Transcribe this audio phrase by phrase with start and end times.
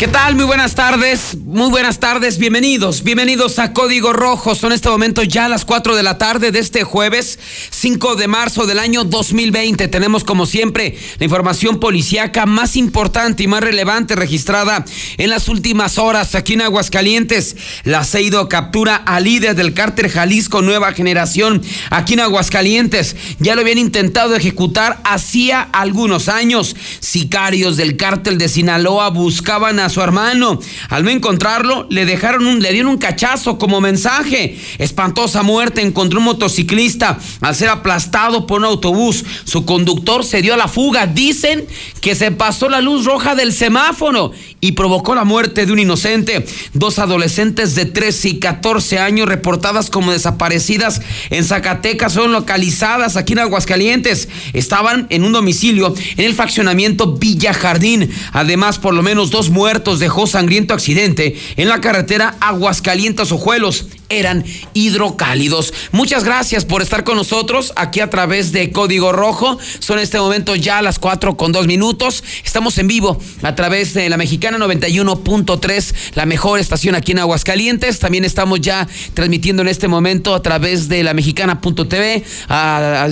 [0.00, 0.34] ¿Qué tal?
[0.34, 4.54] Muy buenas tardes, muy buenas tardes, bienvenidos, bienvenidos a Código Rojo.
[4.54, 7.38] Son este momento ya las 4 de la tarde de este jueves
[7.68, 9.88] 5 de marzo del año 2020.
[9.88, 14.86] Tenemos como siempre la información policíaca más importante y más relevante registrada
[15.18, 17.56] en las últimas horas aquí en Aguascalientes.
[17.84, 23.16] La Seido captura al líder del cárter Jalisco Nueva Generación aquí en Aguascalientes.
[23.38, 26.74] Ya lo habían intentado ejecutar hacía algunos años.
[27.00, 30.58] Sicarios del cártel de Sinaloa buscaban a su hermano.
[30.88, 34.58] Al no encontrarlo, le dejaron un, le dieron un cachazo como mensaje.
[34.78, 39.24] Espantosa muerte encontró un motociclista al ser aplastado por un autobús.
[39.44, 41.06] Su conductor se dio a la fuga.
[41.06, 41.66] Dicen
[42.00, 46.44] que se pasó la luz roja del semáforo y provocó la muerte de un inocente.
[46.74, 53.32] Dos adolescentes de 13 y 14 años reportadas como desaparecidas en Zacatecas son localizadas aquí
[53.32, 54.28] en Aguascalientes.
[54.52, 58.10] Estaban en un domicilio en el faccionamiento Villa Jardín.
[58.32, 65.72] Además, por lo menos dos muertos dejó sangriento accidente en la carretera Aguascalientes-Ojuelos eran hidrocálidos.
[65.92, 69.56] Muchas gracias por estar con nosotros aquí a través de Código Rojo.
[69.78, 72.22] Son en este momento ya las 4 con 2 minutos.
[72.44, 77.98] Estamos en vivo a través de la Mexicana 91.3, la mejor estación aquí en Aguascalientes.
[77.98, 82.24] También estamos ya transmitiendo en este momento a través de la mexicana.tv.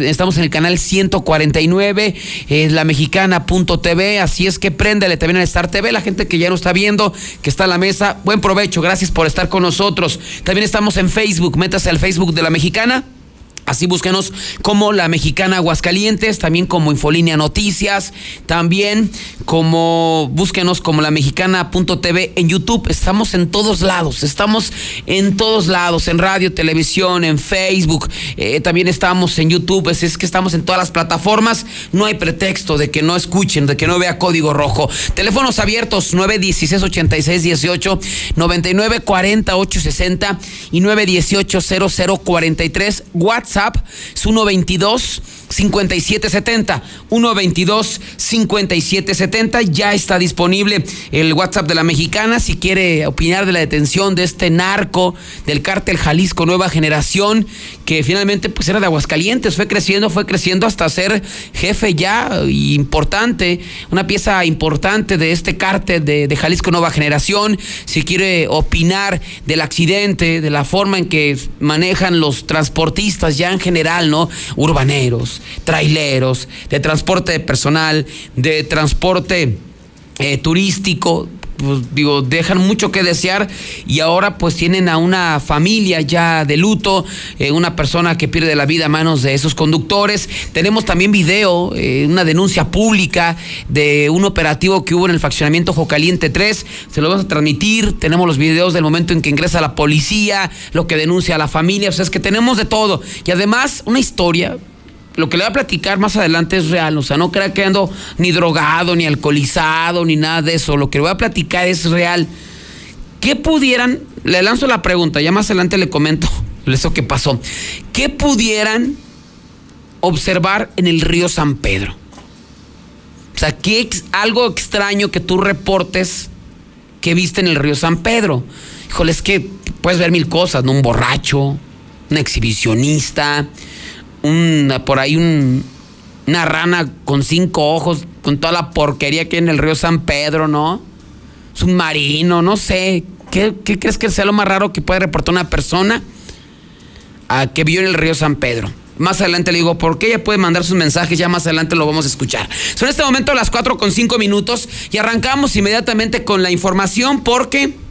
[0.02, 2.14] estamos en el canal 149,
[2.48, 4.20] eh, la mexicana.tv.
[4.20, 5.92] Así es que préndele también a Star TV.
[5.92, 8.80] La gente que ya nos está viendo, que está en la mesa, buen provecho.
[8.80, 10.18] Gracias por estar con nosotros.
[10.44, 13.04] También estamos en Facebook, métase al Facebook de la Mexicana
[13.68, 18.14] Así búsquenos como la Mexicana Aguascalientes, también como Infolínea Noticias,
[18.46, 19.10] también
[19.44, 22.88] como búsquenos como la mexicana.tv en YouTube.
[22.88, 24.72] Estamos en todos lados, estamos
[25.04, 28.08] en todos lados, en radio, televisión, en Facebook,
[28.38, 31.66] eh, también estamos en YouTube, es, es, que estamos en todas las plataformas.
[31.92, 34.88] No hay pretexto de que no escuchen, de que no vea código rojo.
[35.12, 38.00] Teléfonos abiertos 916 86 18
[38.36, 40.38] 99 40 860
[40.72, 41.60] y 918
[42.24, 43.78] 0043 WhatsApp WhatsApp
[44.14, 53.06] es 122 5770 122 5770 ya está disponible el WhatsApp de la mexicana si quiere
[53.06, 55.14] opinar de la detención de este narco
[55.46, 57.46] del cártel Jalisco Nueva Generación
[57.84, 61.22] que finalmente pues era de Aguascalientes fue creciendo fue creciendo hasta ser
[61.54, 63.60] jefe ya importante
[63.90, 67.58] una pieza importante de este cártel de, de Jalisco Nueva Generación.
[67.84, 73.60] Si quiere opinar del accidente de la forma en que manejan los transportistas ya en
[73.60, 78.06] general no urbaneros traileros, de transporte de personal,
[78.36, 79.58] de transporte
[80.18, 81.28] eh, turístico,
[81.58, 83.48] pues digo, dejan mucho que desear
[83.86, 87.04] y ahora pues tienen a una familia ya de luto,
[87.38, 90.28] eh, una persona que pierde la vida a manos de esos conductores.
[90.52, 93.36] Tenemos también video, eh, una denuncia pública
[93.68, 97.98] de un operativo que hubo en el faccionamiento Jocaliente 3, se lo vamos a transmitir,
[97.98, 101.48] tenemos los videos del momento en que ingresa la policía, lo que denuncia a la
[101.48, 103.02] familia, o sea, es que tenemos de todo.
[103.24, 104.58] Y además una historia
[105.18, 107.64] lo que le voy a platicar más adelante es real, o sea, no crea que
[107.64, 110.76] ando ni drogado, ni alcoholizado, ni nada de eso.
[110.76, 112.28] Lo que le voy a platicar es real.
[113.18, 116.30] ¿Qué pudieran, le lanzo la pregunta, ya más adelante le comento
[116.66, 117.40] eso que pasó.
[117.92, 118.96] ¿Qué pudieran
[120.02, 121.96] observar en el río San Pedro?
[123.34, 126.30] O sea, ¿qué algo extraño que tú reportes
[127.00, 128.44] que viste en el río San Pedro?
[128.88, 129.50] Híjole, es que
[129.80, 130.70] puedes ver mil cosas, ¿no?
[130.70, 131.58] Un borracho,
[132.08, 133.48] un exhibicionista,
[134.22, 139.48] una, por ahí una rana con cinco ojos, con toda la porquería que hay en
[139.48, 140.82] el río San Pedro, ¿no?
[141.54, 143.04] Es un marino, no sé.
[143.30, 146.02] ¿Qué, crees que sea lo más raro que puede reportar una persona
[147.28, 148.70] a que vio en el río San Pedro?
[148.98, 151.18] Más adelante le digo, ¿por qué ella puede mandar sus mensajes?
[151.18, 152.48] Ya más adelante lo vamos a escuchar.
[152.74, 157.87] Son este momento las 4 con 5 minutos y arrancamos inmediatamente con la información porque...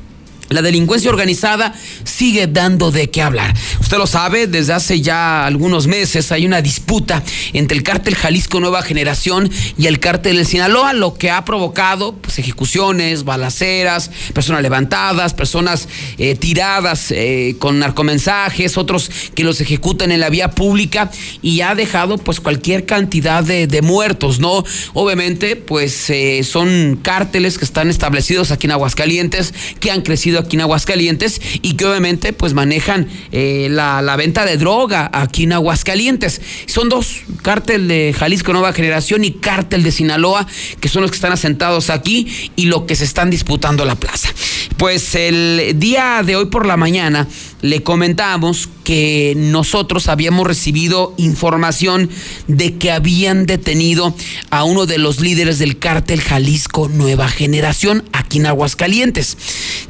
[0.50, 1.74] La delincuencia organizada
[2.04, 3.54] sigue dando de qué hablar.
[3.82, 7.24] Usted lo sabe, desde hace ya algunos meses hay una disputa
[7.54, 12.16] entre el cártel Jalisco Nueva Generación y el cártel del Sinaloa, lo que ha provocado
[12.16, 20.12] pues, ejecuciones, balaceras, personas levantadas, personas eh, tiradas eh, con narcomensajes, otros que los ejecutan
[20.12, 21.12] en la vía pública
[21.42, 24.64] y ha dejado pues cualquier cantidad de, muertos, ¿no?
[24.94, 30.56] Obviamente, pues eh, son cárteles que están establecidos aquí en Aguascalientes, que han crecido aquí
[30.56, 36.42] en Aguascalientes y que obviamente pues manejan eh, la, venta de droga aquí en Aguascalientes.
[36.66, 40.48] Son dos, cártel de Jalisco Nueva Generación y cártel de Sinaloa,
[40.80, 44.30] que son los que están asentados aquí y lo que se están disputando la plaza.
[44.78, 47.28] Pues el día de hoy por la mañana
[47.62, 52.10] le comentamos que nosotros habíamos recibido información
[52.48, 54.16] de que habían detenido
[54.50, 59.38] a uno de los líderes del cártel Jalisco Nueva Generación aquí en Aguascalientes,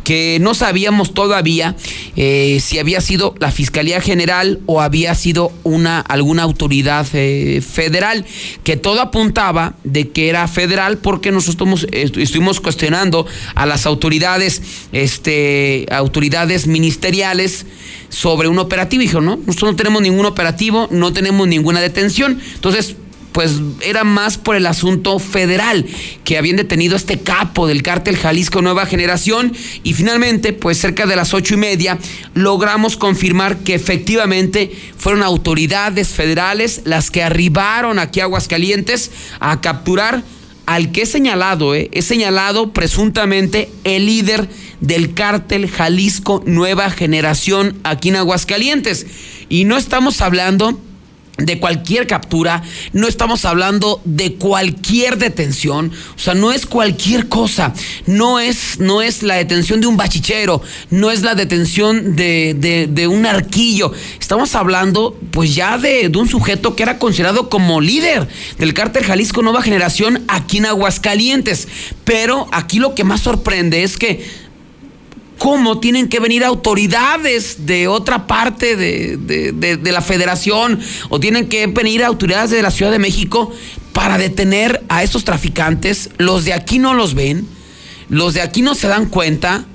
[0.04, 1.75] que no sabíamos todavía
[2.16, 8.25] eh, si había sido la Fiscalía General o había sido una alguna autoridad eh, federal,
[8.63, 14.62] que todo apuntaba de que era federal porque nosotros estuvimos cuestionando a las autoridades,
[14.92, 17.56] este, autoridades ministeriales
[18.09, 19.01] sobre un operativo.
[19.01, 22.39] Y dijo, no, nosotros no tenemos ningún operativo, no tenemos ninguna detención.
[22.56, 22.95] Entonces,
[23.38, 23.51] pues
[23.81, 25.86] era más por el asunto federal,
[26.24, 31.06] que habían detenido a este capo del cártel Jalisco Nueva Generación y finalmente, pues cerca
[31.06, 32.00] de las ocho y media,
[32.33, 40.24] logramos confirmar que efectivamente fueron autoridades federales las que arribaron aquí a Aguascalientes a capturar
[40.65, 44.50] al que he señalado, eh, he señalado presuntamente el líder
[44.81, 49.06] del cártel Jalisco Nueva Generación aquí en Aguascalientes.
[49.50, 50.79] Y no estamos hablando
[51.38, 52.63] de cualquier captura,
[52.94, 57.74] no estamos hablando de cualquier detención, o sea, no es cualquier cosa,
[58.07, 63.07] no es, no es la detención de un bachichero, no es la detención de, de,
[63.07, 68.27] un arquillo, estamos hablando pues ya de, de, un sujeto que era considerado como líder
[68.57, 71.68] del cártel Jalisco Nueva Generación aquí en Aguascalientes,
[72.03, 74.47] pero aquí lo que más sorprende es que
[75.38, 80.80] cómo tienen que venir autoridades de otra parte de, la federación
[81.10, 83.51] o tienen que venir autoridades de la Ciudad de México
[83.94, 86.10] para detener a estos traficantes.
[86.18, 87.48] Los de aquí no los ven,
[88.10, 89.66] los de aquí no se dan cuenta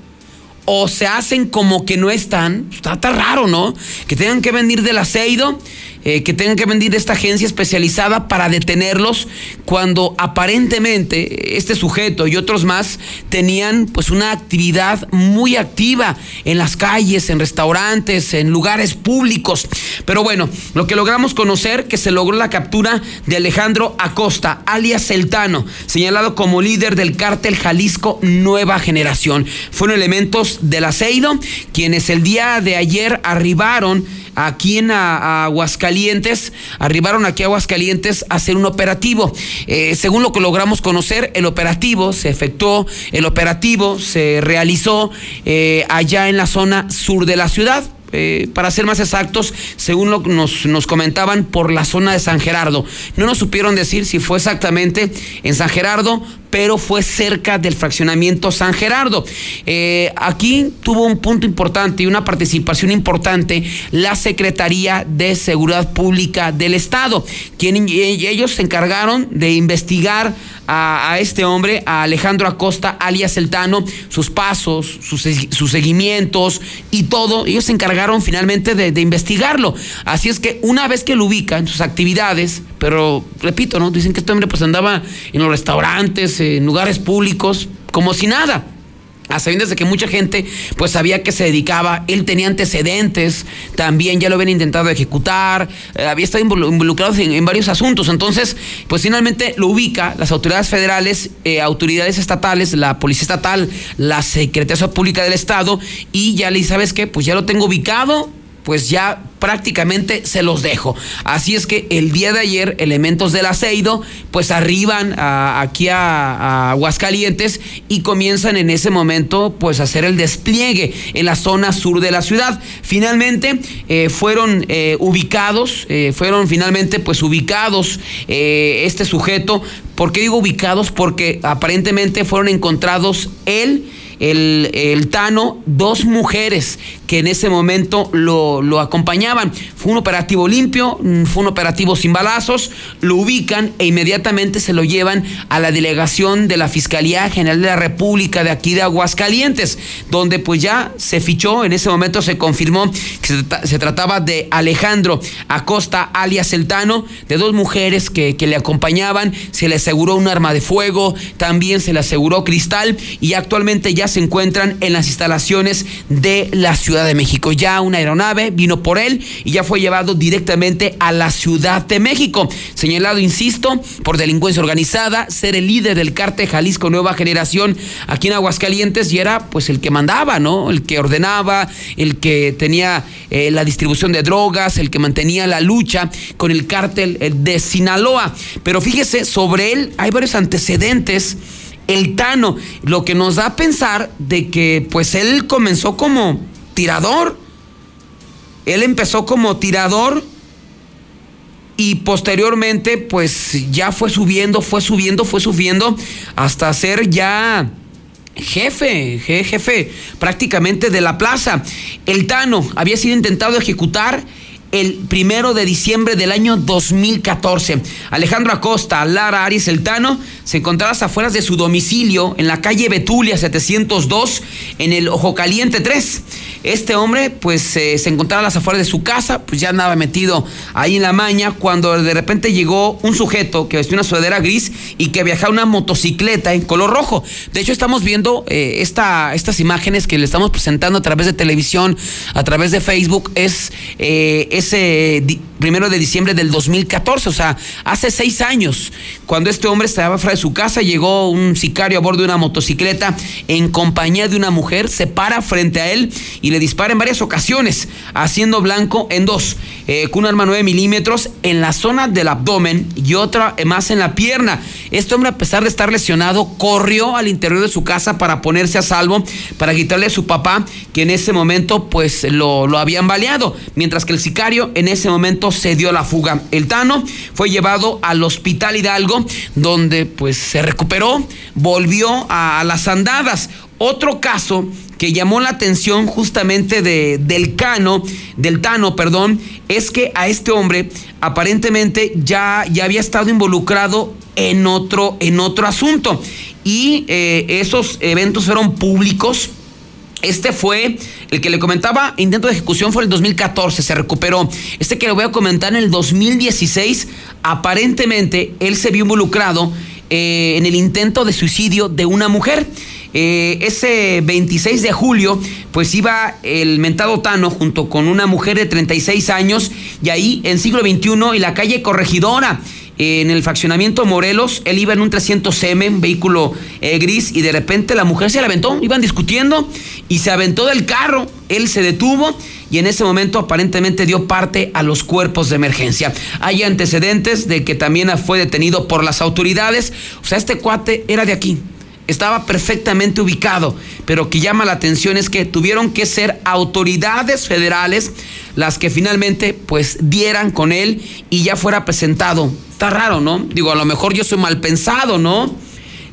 [0.65, 2.67] o se hacen como que no están.
[2.71, 3.73] Está, está raro, ¿no?
[4.07, 5.59] Que tengan que venir del aceido
[6.05, 9.27] eh, que tengan que venir esta agencia especializada para detenerlos
[9.65, 16.75] cuando aparentemente este sujeto y otros más tenían pues una actividad muy activa en las
[16.75, 19.67] calles, en restaurantes, en lugares públicos.
[20.05, 25.07] Pero bueno, lo que logramos conocer que se logró la captura de Alejandro Acosta, alias
[25.07, 29.45] Celtano, señalado como líder del cártel Jalisco Nueva Generación.
[29.71, 31.39] Fueron elementos del aceido
[31.73, 34.05] quienes el día de ayer arribaron
[34.35, 39.33] aquí en Aguascalientes, arribaron aquí a Aguascalientes a hacer un operativo.
[39.67, 45.11] Eh, según lo que logramos conocer, el operativo se efectuó, el operativo se realizó
[45.45, 47.83] eh, allá en la zona sur de la ciudad.
[48.15, 52.85] Eh, para ser más exactos, según lo nos, comentaban, por la zona de San Gerardo.
[53.17, 55.11] No nos supieron decir si fue exactamente
[55.41, 59.25] en San Gerardo, pero fue cerca del fraccionamiento San Gerardo.
[59.65, 66.51] Eh, aquí tuvo un punto importante y una participación importante la Secretaría de Seguridad Pública
[66.51, 67.25] del Estado,
[67.57, 70.35] quien ellos se encargaron de investigar
[70.67, 76.61] a, este hombre, a Alejandro Acosta, alias Tano, sus pasos, sus, seguimientos
[76.91, 77.45] y todo.
[77.45, 79.73] Ellos se encargaron finalmente de, investigarlo.
[80.05, 83.91] Así es que una vez que lo ubican, sus actividades, pero repito, ¿no?
[83.91, 85.01] Dicen que este hombre pues andaba
[85.31, 88.65] en los restaurantes, en lugares públicos, como si nada.
[89.29, 94.19] A sabiendas de que mucha gente pues sabía que se dedicaba, él tenía antecedentes, también
[94.19, 98.09] ya lo habían intentado ejecutar, eh, había estado involucrado en, varios asuntos.
[98.09, 104.21] Entonces, pues finalmente lo ubica las autoridades federales, eh, autoridades estatales, la policía estatal, la
[104.21, 105.79] Secretaría Pública del Estado,
[106.11, 107.07] y ya le ¿sabes qué?
[107.07, 108.29] Pues ya lo tengo ubicado,
[108.63, 110.95] pues ya prácticamente se los dejo.
[111.25, 114.01] Así es que el día de ayer elementos del aceido
[114.31, 120.93] pues arriban aquí a, Aguascalientes y comienzan en ese momento pues a hacer el despliegue
[121.13, 122.61] en la zona sur de la ciudad.
[122.81, 129.61] Finalmente eh, fueron eh, ubicados, eh, fueron finalmente pues ubicados este sujeto.
[129.95, 130.91] ¿Por qué digo ubicados?
[130.91, 133.85] Porque aparentemente fueron encontrados él
[134.19, 139.51] el, el Tano, dos mujeres que en ese momento lo, lo, acompañaban.
[139.75, 144.73] Fue un operativo limpio, mm, fue un operativo sin balazos, lo ubican e inmediatamente se
[144.73, 148.81] lo llevan a la delegación de la Fiscalía General de la República de aquí de
[148.81, 149.77] Aguascalientes,
[150.09, 152.91] donde pues ya se fichó, en ese momento se confirmó
[153.21, 159.33] que se, trataba de Alejandro Acosta, alias Celtano, de dos mujeres que, que le acompañaban,
[159.51, 164.07] se le aseguró un arma de fuego, también se le aseguró cristal y actualmente ya
[164.07, 167.51] se encuentran en las instalaciones de la Ciudad de México.
[167.51, 171.99] Ya una aeronave vino por él y ya fue llevado directamente a la Ciudad de
[171.99, 172.47] México.
[172.75, 177.75] Señalado, insisto, por delincuencia organizada, ser el líder del cártel Jalisco Nueva Generación
[178.07, 180.69] aquí en Aguascalientes y era pues el que mandaba, ¿no?
[180.69, 185.61] El que ordenaba, el que tenía eh, la distribución de drogas, el que mantenía la
[185.61, 188.35] lucha con el cártel eh, de Sinaloa.
[188.61, 191.37] Pero fíjese, sobre él hay varios antecedentes
[191.87, 196.39] el Tano, lo que nos da a pensar de que pues él comenzó como
[196.73, 197.37] tirador,
[198.65, 200.23] Él empezó como tirador
[201.77, 205.97] y posteriormente pues ya fue subiendo, fue subiendo, fue subiendo
[206.35, 207.71] hasta ser ya
[208.35, 211.63] jefe, jefe prácticamente de la plaza.
[212.05, 214.23] El Tano había sido intentado ejecutar
[214.73, 217.79] el primero de diciembre del año 2014.
[218.09, 222.59] Alejandro Acosta, Lara Arias Eltano, se encontraba a las afueras de su domicilio en la
[222.59, 224.41] calle Betulia 702
[224.79, 226.21] en el Ojo Caliente 3.
[226.63, 229.95] Este hombre, pues, eh, se encontraba a las afueras de su casa, pues ya andaba
[229.95, 234.39] metido ahí en la maña, cuando de repente llegó un sujeto que vestía una sudadera
[234.39, 237.23] gris y que viajaba una motocicleta en color rojo.
[237.51, 241.33] De hecho, estamos viendo eh, esta, estas imágenes que le estamos presentando a través de
[241.33, 241.97] televisión,
[242.33, 245.23] a través de Facebook, es, eh, ese
[245.63, 247.55] primero de diciembre del 2014, o sea,
[247.85, 248.91] hace seis años,
[249.25, 252.35] cuando este hombre estaba fuera de su casa, llegó un sicario a bordo de una
[252.35, 253.15] motocicleta
[253.47, 257.21] en compañía de una mujer, se para frente a él y le dispara en varias
[257.21, 259.55] ocasiones, haciendo blanco en dos,
[259.87, 263.99] eh, con un arma 9 milímetros en la zona del abdomen y otra más en
[263.99, 264.61] la pierna.
[264.91, 268.77] Este hombre, a pesar de estar lesionado, corrió al interior de su casa para ponerse
[268.77, 269.23] a salvo,
[269.57, 274.03] para quitarle a su papá, que en ese momento pues lo, lo habían baleado, mientras
[274.03, 276.41] que el sicario en ese momento se dio la fuga.
[276.51, 283.49] El Tano fue llevado al Hospital Hidalgo, donde pues se recuperó, volvió a las andadas.
[283.79, 284.65] Otro caso
[284.97, 288.03] que llamó la atención justamente de, del Cano,
[288.37, 294.67] del Tano, perdón, es que a este hombre aparentemente ya, ya había estado involucrado en
[294.67, 296.21] otro, en otro asunto.
[296.63, 299.49] Y eh, esos eventos fueron públicos,
[300.23, 300.97] este fue
[301.29, 304.49] el que le comentaba, intento de ejecución fue el 2014, se recuperó.
[304.79, 307.07] Este que le voy a comentar en el 2016,
[307.43, 309.71] aparentemente él se vio involucrado
[310.09, 312.65] eh, en el intento de suicidio de una mujer.
[313.15, 315.39] Eh, ese 26 de julio,
[315.71, 320.57] pues iba el mentado Tano junto con una mujer de 36 años y ahí en
[320.57, 322.59] siglo XXI y la calle Corregidora
[322.97, 327.51] en el fraccionamiento Morelos, él iba en un 300M, un vehículo eh, gris, y de
[327.51, 329.67] repente la mujer se la aventó, iban discutiendo
[330.09, 332.37] y se aventó del carro, él se detuvo
[332.69, 336.13] y en ese momento aparentemente dio parte a los cuerpos de emergencia.
[336.39, 341.25] Hay antecedentes de que también fue detenido por las autoridades, o sea, este cuate era
[341.25, 341.59] de aquí,
[342.07, 348.11] estaba perfectamente ubicado, pero que llama la atención es que tuvieron que ser autoridades federales
[348.55, 352.51] las que finalmente pues dieran con él y ya fuera presentado.
[352.71, 353.39] Está raro, ¿no?
[353.39, 355.55] Digo, a lo mejor yo soy mal pensado, ¿no?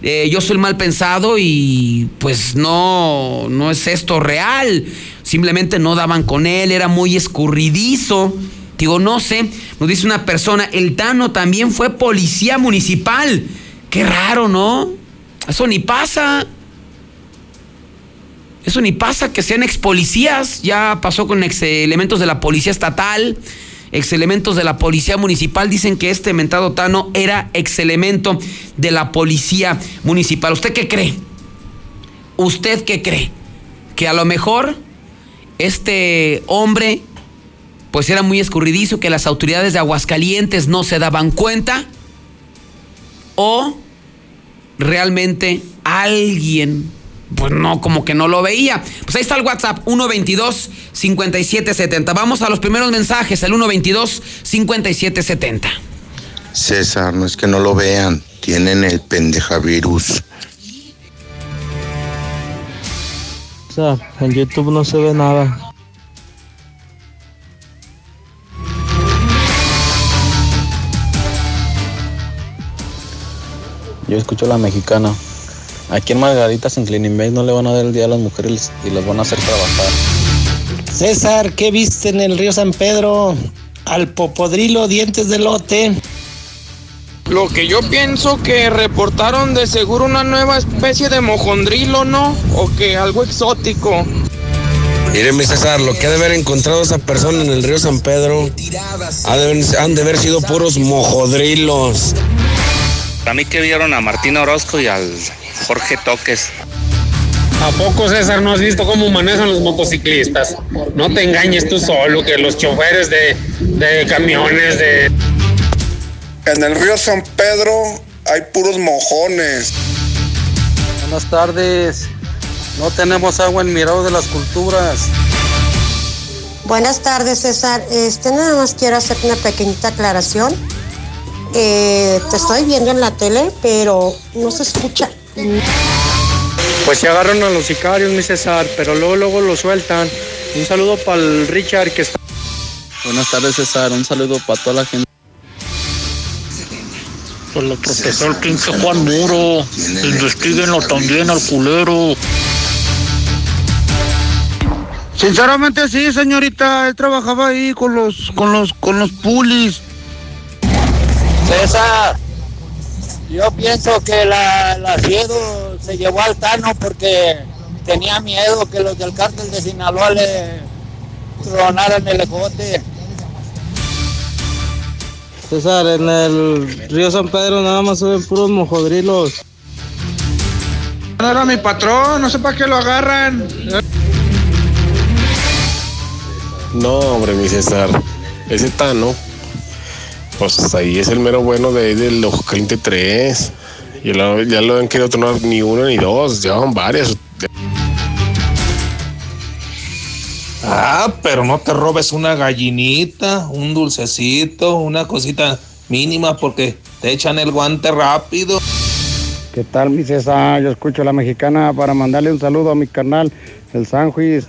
[0.02, 4.87] Eh, yo soy mal pensado y pues no, no es esto real.
[5.23, 8.35] Simplemente no daban con él, era muy escurridizo.
[8.78, 13.42] Digo, no sé, nos dice una persona, el Tano también fue policía municipal.
[13.90, 15.00] Qué raro, ¿no?
[15.49, 16.47] Eso ni pasa.
[18.64, 20.62] Eso ni pasa que sean ex policías.
[20.62, 23.38] Ya pasó con ex elementos de la policía estatal,
[23.92, 25.70] ex elementos de la policía municipal.
[25.70, 28.38] Dicen que este mentado Tano era ex elemento
[28.76, 30.52] de la policía municipal.
[30.52, 31.14] ¿Usted qué cree?
[32.37, 33.30] ¿Usted qué cree?
[33.97, 34.76] Que a lo mejor
[35.59, 37.02] este hombre
[37.90, 41.85] pues era muy escurridizo, que las autoridades de Aguascalientes no se daban cuenta.
[43.35, 43.76] O
[44.80, 46.90] realmente alguien,
[47.37, 48.82] pues no, como que no lo veía.
[49.04, 52.14] Pues ahí está el WhatsApp, 122-5770.
[52.14, 55.70] Vamos a los primeros mensajes, el 122-5770.
[56.52, 60.22] César, no es que no lo vean, tienen el pendejavirus.
[63.68, 65.70] César, en YouTube no se ve nada.
[74.11, 75.14] Yo escucho la mexicana.
[75.88, 78.73] Aquí en Margaritas, en Cleaning no le van a dar el día a las mujeres
[78.85, 79.87] y las van a hacer trabajar.
[80.93, 83.37] César, ¿qué viste en el río San Pedro?
[83.85, 85.95] Al popodrilo, dientes de lote.
[87.29, 92.35] Lo que yo pienso que reportaron de seguro una nueva especie de mojondrilo, ¿no?
[92.57, 94.05] O que algo exótico.
[95.12, 98.50] Mírenme César, lo que ha de haber encontrado esa persona en el río San Pedro
[99.79, 102.17] han de haber sido puros mojodrilos.
[103.27, 105.12] A mí que vieron a Martín Orozco y al
[105.67, 106.49] Jorge Toques.
[107.62, 110.57] ¿A poco, César, no has visto cómo manejan los motociclistas?
[110.95, 115.07] No te engañes tú solo, que los choferes de, de camiones, de...
[116.47, 117.71] En el río San Pedro
[118.27, 119.73] hay puros mojones.
[121.03, 122.09] Buenas tardes.
[122.79, 125.09] No tenemos agua en Mirado de las Culturas.
[126.65, 127.83] Buenas tardes, César.
[127.91, 130.55] Este, nada más quiero hacer una pequeñita aclaración.
[131.54, 135.11] Eh, te estoy viendo en la tele, pero no se escucha.
[136.85, 140.09] Pues se agarran a los sicarios, mi César, pero luego, luego lo sueltan.
[140.54, 142.19] Un saludo para el Richard que está.
[143.04, 143.92] Buenas tardes, César.
[143.92, 145.09] Un saludo para toda la gente.
[147.52, 149.66] Pues lo protestó el pinche Juan Muro.
[150.04, 152.14] Investíguenlo también al culero.
[155.16, 159.83] Sinceramente sí, señorita, él trabajaba ahí con los con los con los pulis.
[161.50, 162.16] César,
[163.28, 167.38] yo pienso que la, la Ciedo se llevó al Tano porque
[167.85, 170.61] tenía miedo que los del cártel de Sinaloa le
[171.42, 172.80] tronaran el ejote.
[175.49, 179.42] César, en el río San Pedro nada más suben puros mojodrilos.
[181.19, 183.49] No era mi patrón, no sé para qué lo agarran.
[186.75, 187.90] No, hombre, mi César.
[188.49, 189.14] Ese Tano,
[190.40, 193.52] pues ahí es el mero bueno de los 23.
[194.02, 197.14] Ya lo, ya lo han querido tronar ni uno ni dos, llevan varias.
[200.64, 205.59] Ah, pero no te robes una gallinita, un dulcecito, una cosita
[205.90, 208.59] mínima porque te echan el guante rápido.
[209.52, 210.62] ¿Qué tal, mi César?
[210.62, 213.30] Yo escucho a la mexicana para mandarle un saludo a mi canal,
[213.75, 214.49] el Sanjuis.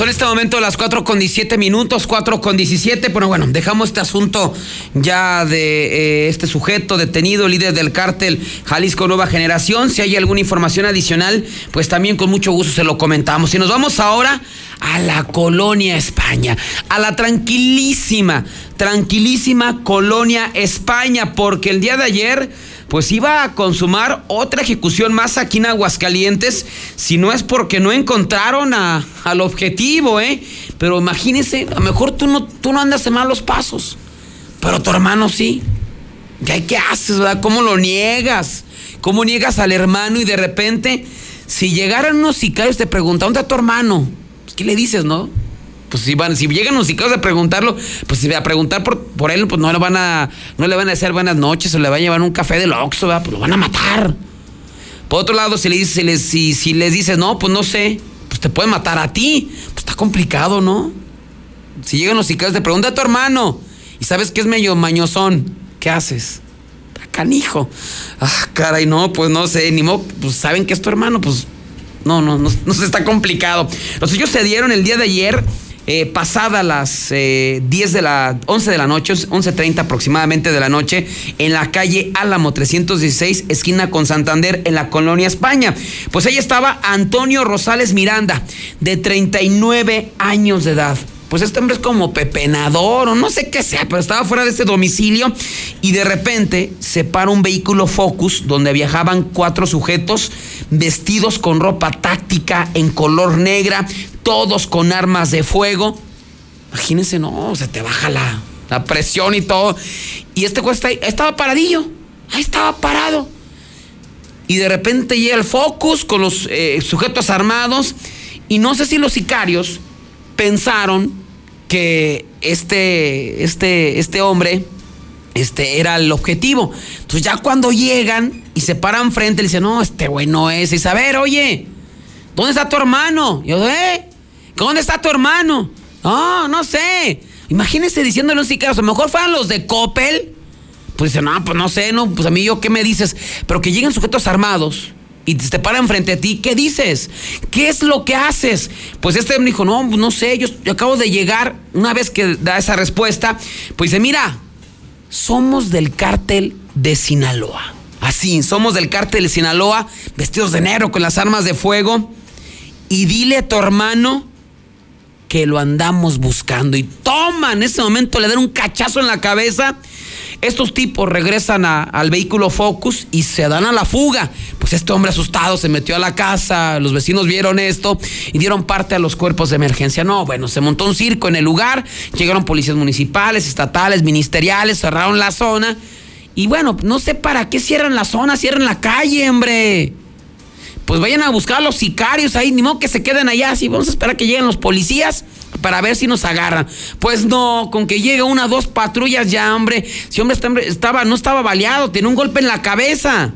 [0.00, 3.10] Son en este momento las 4 con 17 minutos, 4 con 17.
[3.10, 4.54] Pero bueno, dejamos este asunto
[4.94, 9.90] ya de eh, este sujeto detenido, líder del cártel Jalisco Nueva Generación.
[9.90, 13.54] Si hay alguna información adicional, pues también con mucho gusto se lo comentamos.
[13.54, 14.40] Y nos vamos ahora
[14.80, 16.56] a la colonia España,
[16.88, 18.46] a la tranquilísima,
[18.78, 22.50] tranquilísima colonia España, porque el día de ayer
[22.90, 26.66] pues iba a consumar otra ejecución más aquí en Aguascalientes,
[26.96, 30.42] si no es porque no encontraron a, al objetivo, ¿eh?
[30.76, 33.96] Pero imagínense, a lo mejor tú no, tú no andas en malos pasos,
[34.58, 35.62] pero tu hermano sí.
[36.40, 37.40] ¿Ya qué haces, verdad?
[37.40, 38.64] ¿Cómo lo niegas?
[39.00, 41.06] ¿Cómo niegas al hermano y de repente,
[41.46, 44.10] si llegaran unos sicarios te preguntan, ¿dónde está tu hermano?
[44.56, 45.30] ¿Qué le dices, no?
[45.90, 47.76] Pues si van, si llegan los sicarios a preguntarlo,
[48.06, 50.92] pues a preguntar por, por él, pues no le van a, no le van a
[50.92, 53.22] decir buenas noches, o le van a llevar un café del Oxxo, ¿verdad?
[53.22, 54.14] Pues lo van a matar.
[55.08, 57.64] Por otro lado, si le dices, si les, si, si les dices, no, pues no
[57.64, 59.50] sé, pues te pueden matar a ti.
[59.74, 60.92] Pues está complicado, ¿no?
[61.84, 63.60] Si llegan los sicarios, te pregunta a tu hermano.
[63.98, 65.52] Y sabes que es medio mañosón.
[65.80, 66.40] ¿Qué haces?
[67.10, 67.68] Canijo.
[68.20, 71.48] Ah, caray, no, pues no sé, ni modo, pues saben que es tu hermano, pues
[72.04, 73.68] no, no, no, no está complicado.
[74.00, 75.44] Los hechos se dieron el día de ayer.
[75.92, 80.68] Eh, pasada las eh, 10 de la 11 de la noche, 11.30 aproximadamente de la
[80.68, 81.04] noche,
[81.38, 85.74] en la calle Álamo 316, esquina con Santander, en la colonia España.
[86.12, 88.40] Pues ahí estaba Antonio Rosales Miranda,
[88.78, 90.96] de 39 años de edad.
[91.30, 94.50] Pues este hombre es como pepenador o no sé qué sea, pero estaba fuera de
[94.50, 95.32] este domicilio
[95.80, 100.32] y de repente se para un vehículo Focus donde viajaban cuatro sujetos
[100.70, 103.86] vestidos con ropa táctica en color negra,
[104.24, 105.96] todos con armas de fuego.
[106.72, 109.76] Imagínense, no, se te baja la, la presión y todo.
[110.34, 111.86] Y este juez estaba paradillo,
[112.32, 113.28] ahí estaba parado.
[114.48, 117.94] Y de repente llega el Focus con los eh, sujetos armados
[118.48, 119.78] y no sé si los sicarios
[120.34, 121.19] pensaron
[121.70, 124.64] que este, este, este hombre
[125.34, 126.72] este era el objetivo.
[126.96, 130.72] Entonces ya cuando llegan y se paran frente, le dicen, no, este güey no es.
[130.72, 131.68] Y a ver, oye,
[132.34, 133.44] ¿dónde está tu hermano?
[133.46, 134.04] yo, ¿eh?
[134.56, 135.70] ¿Dónde está tu hermano?
[136.02, 137.20] No, no sé.
[137.48, 140.34] Imagínense diciéndole un sicario, a lo mejor fueran los de Coppel.
[140.96, 143.16] Pues dicen, no, pues no sé, no, pues a mí yo, ¿qué me dices?
[143.46, 144.92] Pero que lleguen sujetos armados
[145.26, 147.10] y te paran frente a ti, ¿qué dices?
[147.50, 148.70] ¿Qué es lo que haces?
[149.00, 152.36] Pues este me dijo, no, no sé, yo, yo, acabo de llegar, una vez que
[152.36, 153.38] da esa respuesta,
[153.76, 154.38] pues dice, mira,
[155.08, 157.74] somos del cártel de Sinaloa.
[158.00, 162.10] Así, somos del cártel de Sinaloa, vestidos de negro con las armas de fuego,
[162.88, 164.26] y dile a tu hermano
[165.28, 166.76] que lo andamos buscando.
[166.76, 169.76] Y toma, en ese momento le dan un cachazo en la cabeza.
[170.40, 174.30] Estos tipos regresan a, al vehículo Focus y se dan a la fuga.
[174.70, 177.98] Pues este hombre asustado se metió a la casa, los vecinos vieron esto
[178.32, 180.04] y dieron parte a los cuerpos de emergencia.
[180.04, 181.84] No, bueno, se montó un circo en el lugar,
[182.16, 185.76] llegaron policías municipales, estatales, ministeriales, cerraron la zona.
[186.36, 189.92] Y bueno, no sé para qué cierran la zona, cierran la calle, hombre.
[190.84, 193.66] Pues vayan a buscar a los sicarios ahí, ni modo que se queden allá, así
[193.66, 195.24] vamos a esperar que lleguen los policías
[195.62, 196.68] para ver si nos agarran.
[197.00, 199.84] Pues no, con que llegue una dos patrullas ya, hombre.
[200.10, 203.34] Si hombre estaba, no estaba baleado, tiene un golpe en la cabeza.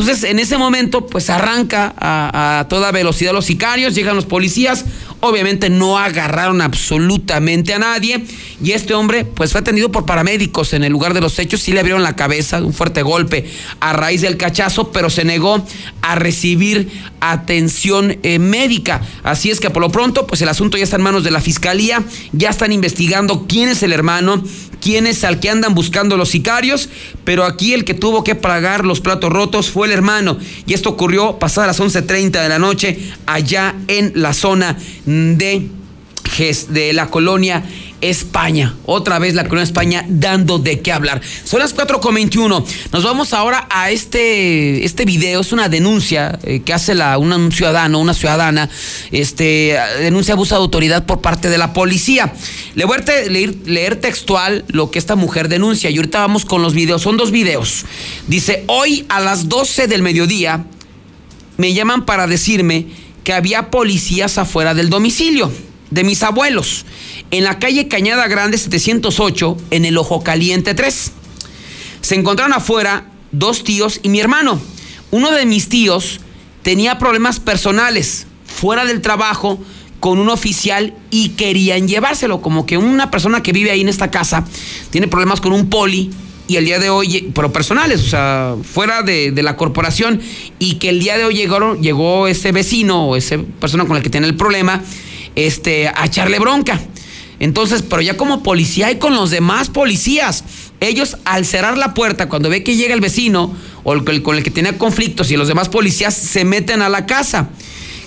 [0.00, 4.86] Entonces, en ese momento, pues arranca a, a, toda velocidad los sicarios, llegan los policías,
[5.20, 8.24] Obviamente no agarraron absolutamente a nadie.
[8.62, 11.72] Y este hombre pues fue atendido por paramédicos en el lugar de los hechos, sí
[11.72, 13.48] le abrieron la cabeza, un fuerte golpe
[13.80, 15.64] a raíz del cachazo, pero se negó
[16.02, 16.88] a recibir
[17.20, 19.02] atención eh, médica.
[19.22, 21.40] Así es que por lo pronto pues el asunto ya está en manos de la
[21.40, 22.02] fiscalía,
[22.32, 24.42] ya están investigando quién es el hermano,
[24.80, 26.88] quién es al que andan buscando los sicarios,
[27.24, 30.38] pero aquí el que tuvo que pagar los platos rotos fue el hermano.
[30.66, 34.76] Y esto ocurrió pasadas las 11.30 de la noche allá en la zona
[35.10, 35.68] de,
[36.68, 37.64] de la colonia
[38.00, 38.76] España.
[38.86, 41.20] Otra vez la colonia España dando de qué hablar.
[41.44, 42.64] Son las 4.21.
[42.92, 45.40] Nos vamos ahora a este, este video.
[45.40, 48.70] Es una denuncia eh, que hace la, una, un ciudadano, una ciudadana.
[49.10, 52.32] Este, denuncia abuso de autoridad por parte de la policía.
[52.74, 55.90] Le voy a leer, leer textual lo que esta mujer denuncia.
[55.90, 57.02] Y ahorita vamos con los videos.
[57.02, 57.84] Son dos videos.
[58.28, 60.64] Dice, hoy a las 12 del mediodía
[61.58, 62.86] me llaman para decirme
[63.32, 65.50] había policías afuera del domicilio
[65.90, 66.86] de mis abuelos,
[67.30, 71.12] en la calle Cañada Grande 708, en el Ojo Caliente 3.
[72.00, 74.60] Se encontraron afuera dos tíos y mi hermano.
[75.10, 76.20] Uno de mis tíos
[76.62, 79.58] tenía problemas personales fuera del trabajo
[79.98, 84.10] con un oficial y querían llevárselo, como que una persona que vive ahí en esta
[84.10, 84.44] casa
[84.90, 86.10] tiene problemas con un poli
[86.50, 90.20] y el día de hoy, pero personales, o sea, fuera de, la corporación,
[90.58, 94.02] y que el día de hoy llegó, llegó ese vecino o esa persona con la
[94.02, 94.82] que tiene el problema,
[95.36, 96.80] este, a echarle bronca.
[97.38, 100.42] Entonces, pero ya como policía y con los demás policías,
[100.80, 104.42] ellos al cerrar la puerta, cuando ve que llega el vecino o el, con el
[104.42, 107.50] que tiene conflictos y los demás policías se meten a la casa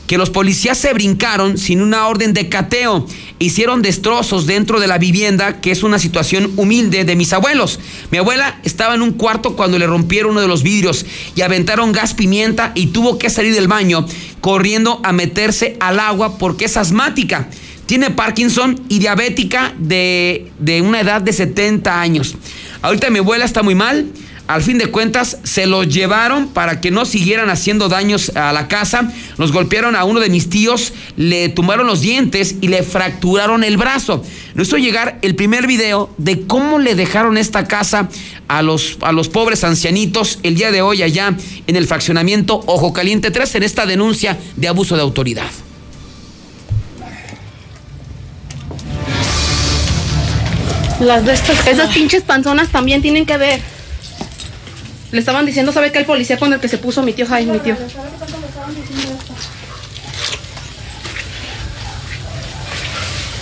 [0.07, 3.07] que los policías se brincaron sin una orden de cateo,
[3.39, 7.79] hicieron destrozos dentro de la vivienda, que es una situación humilde de mis abuelos.
[8.11, 11.91] Mi abuela estaba en un cuarto cuando le rompieron uno de los vidrios y aventaron
[11.91, 14.05] gas pimienta y tuvo que salir del baño
[14.41, 17.47] corriendo a meterse al agua porque es asmática.
[17.85, 22.35] Tiene Parkinson y diabética de, de una edad de 70 años.
[22.81, 24.07] Ahorita mi abuela está muy mal
[24.45, 28.67] al fin de cuentas, se los llevaron para que no siguieran haciendo daños a la
[28.67, 29.09] casa.
[29.37, 33.77] Nos golpearon a uno de mis tíos, le tumbaron los dientes y le fracturaron el
[33.77, 34.21] brazo.
[34.53, 38.09] Nos hizo llegar el primer video de cómo le dejaron esta casa
[38.49, 42.91] a los, a los pobres ancianitos el día de hoy allá en el fraccionamiento Ojo
[42.91, 45.49] Caliente 3 en esta denuncia de abuso de autoridad.
[50.99, 53.72] Las de estas, esas pinches panzonas también tienen que ver.
[55.13, 55.99] Le estaban diciendo, ¿sabe qué?
[55.99, 57.77] El policía con el que se puso mi tío Jaime, mi tío.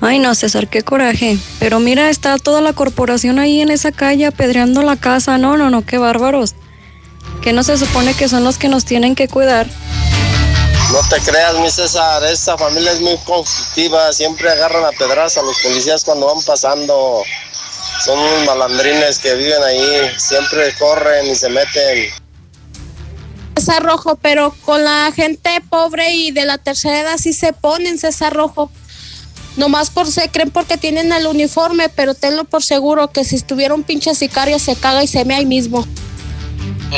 [0.00, 1.38] Ay, no, César, qué coraje.
[1.58, 5.38] Pero mira, está toda la corporación ahí en esa calle apedreando la casa.
[5.38, 6.54] No, no, no, qué bárbaros.
[7.42, 9.66] Que no se supone que son los que nos tienen que cuidar.
[10.96, 15.42] No te creas, mi César, esta familia es muy conflictiva, siempre agarran a pedras a
[15.42, 17.22] los policías cuando van pasando.
[18.02, 22.08] Son unos malandrines que viven ahí, siempre corren y se meten.
[23.58, 27.98] César Rojo, pero con la gente pobre y de la tercera edad sí se ponen
[27.98, 28.70] César Rojo.
[29.58, 33.74] Nomás por se creen porque tienen el uniforme, pero tenlo por seguro que si estuviera
[33.74, 35.86] un pinche sicario se caga y se me ahí mismo.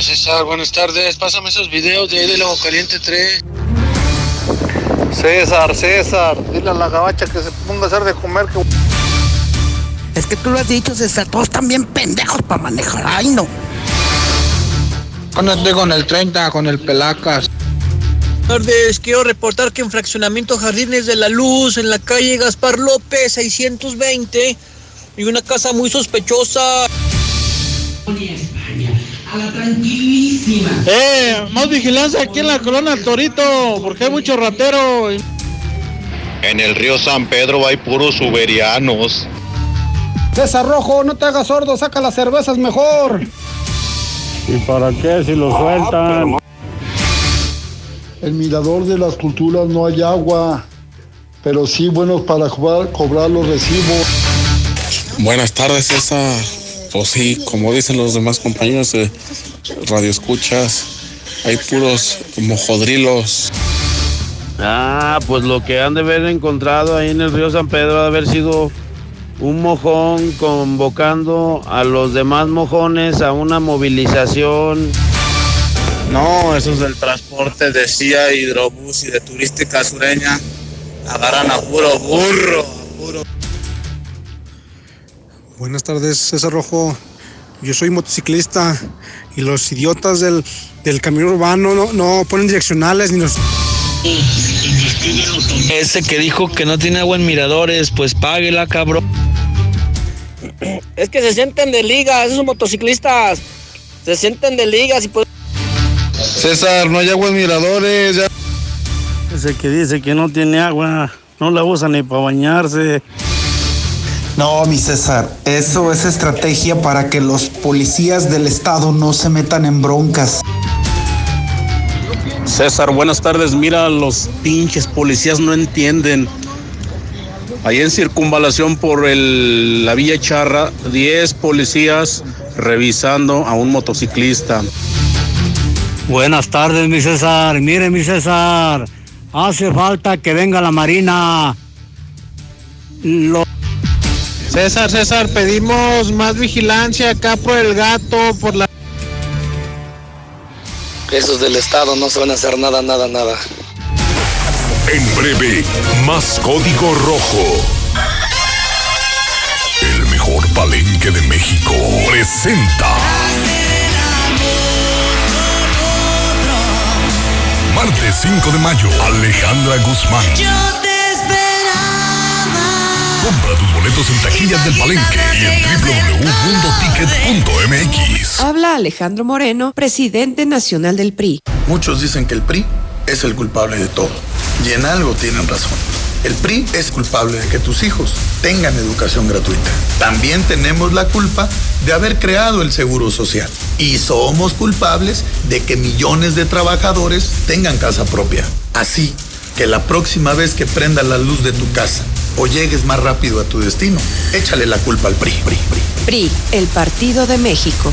[0.01, 1.17] César, buenas tardes.
[1.17, 3.58] Pásame esos videos de ahí del Ojo Caliente 3.
[5.13, 8.63] César, César, dile a la gabacha que se ponga a hacer de comer que...
[10.19, 13.05] Es que tú lo has dicho, César, todos están bien pendejos para manejar.
[13.07, 13.47] Ay, no.
[15.35, 17.49] Conecté con el 30, con el Pelacas.
[18.49, 23.33] tardes, quiero reportar que en Fraccionamiento Jardines de la Luz, en la calle Gaspar López,
[23.33, 24.57] 620,
[25.17, 26.87] y una casa muy sospechosa.
[29.33, 30.71] A la tranquilísima.
[30.87, 35.11] Eh, más vigilancia aquí en la colonia Torito, porque hay mucho ratero.
[36.43, 39.27] En el río San Pedro hay puros uberianos.
[40.35, 43.21] César Rojo, no te hagas sordo, saca las cervezas mejor.
[44.47, 46.39] ¿Y para qué si lo sueltan?
[48.23, 50.65] El mirador de las culturas no hay agua,
[51.43, 54.07] pero sí buenos para cobrar, cobrar los recibos.
[55.19, 56.58] Buenas tardes, César.
[56.93, 59.11] Pues sí, como dicen los demás compañeros de
[59.89, 60.85] Radio Escuchas,
[61.45, 63.51] hay puros mojodrilos.
[64.59, 68.03] Ah, pues lo que han de haber encontrado ahí en el río San Pedro ha
[68.03, 68.73] de haber sido
[69.41, 74.91] un mojón convocando a los demás mojones a una movilización.
[76.11, 80.41] No, esos del transporte de CIA, hidrobús y de turística sureña
[81.07, 83.23] agarran a puro burro, a puro.
[85.59, 86.97] Buenas tardes, César Rojo.
[87.63, 88.81] Yo soy motociclista
[89.35, 90.45] y los idiotas del,
[90.85, 93.35] del camión urbano no, no ponen direccionales ni los...
[95.69, 99.05] Ese que dijo que no tiene agua en miradores, pues páguela, cabrón.
[100.95, 103.41] Es que se sienten de ligas, esos motociclistas.
[104.05, 105.27] Se sienten de ligas y pues.
[106.13, 108.17] César, no hay agua en miradores.
[108.17, 108.29] Ya.
[109.35, 113.03] Ese que dice que no tiene agua, no la usa ni para bañarse.
[114.39, 119.65] No, mi César, eso es estrategia para que los policías del estado no se metan
[119.65, 120.43] en broncas.
[122.45, 123.57] César, buenas tardes.
[123.57, 126.29] Mira, los pinches policías no entienden.
[127.65, 132.23] Ahí en circunvalación por el, la Villa Charra, 10 policías
[132.57, 134.63] revisando a un motociclista.
[136.09, 137.61] Buenas tardes, mi César.
[137.61, 138.85] Mire, mi César,
[139.33, 141.57] hace falta que venga la Marina.
[143.03, 143.48] Lo-
[144.51, 148.67] César, César, pedimos más vigilancia acá por el gato, por la...
[151.13, 153.37] Esos del Estado no se van a hacer nada, nada, nada.
[154.93, 155.65] En breve,
[156.07, 157.65] más código rojo.
[159.83, 161.73] El mejor palenque de México
[162.09, 162.97] presenta.
[167.75, 170.88] Martes 5 de mayo, Alejandra Guzmán.
[173.25, 175.63] Compra tus boletos en taquillas del Palenque y en
[176.23, 178.41] www.mundoticket.mx.
[178.41, 181.43] Habla Alejandro Moreno, presidente nacional del PRI.
[181.67, 182.65] Muchos dicen que el PRI
[183.07, 184.13] es el culpable de todo.
[184.65, 185.73] Y en algo tienen razón.
[186.23, 189.71] El PRI es culpable de que tus hijos tengan educación gratuita.
[189.99, 191.49] También tenemos la culpa
[191.87, 193.51] de haber creado el Seguro Social.
[193.79, 198.45] Y somos culpables de que millones de trabajadores tengan casa propia.
[198.75, 199.13] Así
[199.57, 202.05] que la próxima vez que prenda la luz de tu casa
[202.39, 203.99] o llegues más rápido a tu destino,
[204.33, 205.33] échale la culpa al PRI.
[205.45, 205.81] PRI, PRI.
[206.07, 207.93] PRI, el Partido de México.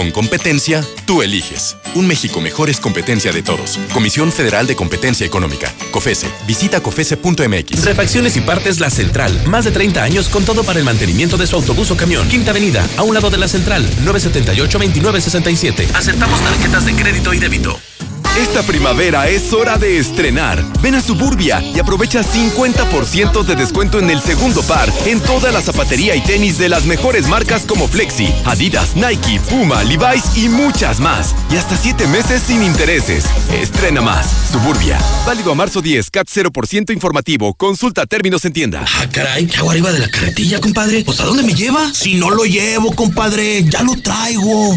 [0.00, 1.76] Con competencia, tú eliges.
[1.94, 3.78] Un México mejor es competencia de todos.
[3.92, 5.74] Comisión Federal de Competencia Económica.
[5.90, 6.26] COFESE.
[6.46, 7.84] Visita COFESE.mx.
[7.84, 9.38] Refacciones y partes La Central.
[9.44, 12.26] Más de 30 años con todo para el mantenimiento de su autobús o camión.
[12.30, 13.86] Quinta Avenida, a un lado de La Central.
[14.06, 15.88] 978-2967.
[15.92, 17.78] Aceptamos tarjetas de crédito y débito.
[18.38, 20.64] Esta primavera es hora de estrenar.
[20.80, 25.60] Ven a Suburbia y aprovecha 50% de descuento en el segundo par en toda la
[25.60, 31.00] zapatería y tenis de las mejores marcas como Flexi, Adidas, Nike, Puma, Levi's y muchas
[31.00, 31.34] más.
[31.50, 33.24] Y hasta 7 meses sin intereses.
[33.52, 34.26] Estrena más.
[34.50, 34.98] Suburbia.
[35.26, 37.54] Válido a marzo 10, CAT 0% informativo.
[37.54, 38.84] Consulta términos en tienda.
[38.98, 41.04] Ah, caray, ¿qué hago arriba de la carretilla, compadre?
[41.04, 41.92] ¿Pues dónde me lleva?
[41.92, 44.76] Si no lo llevo, compadre, ya lo traigo.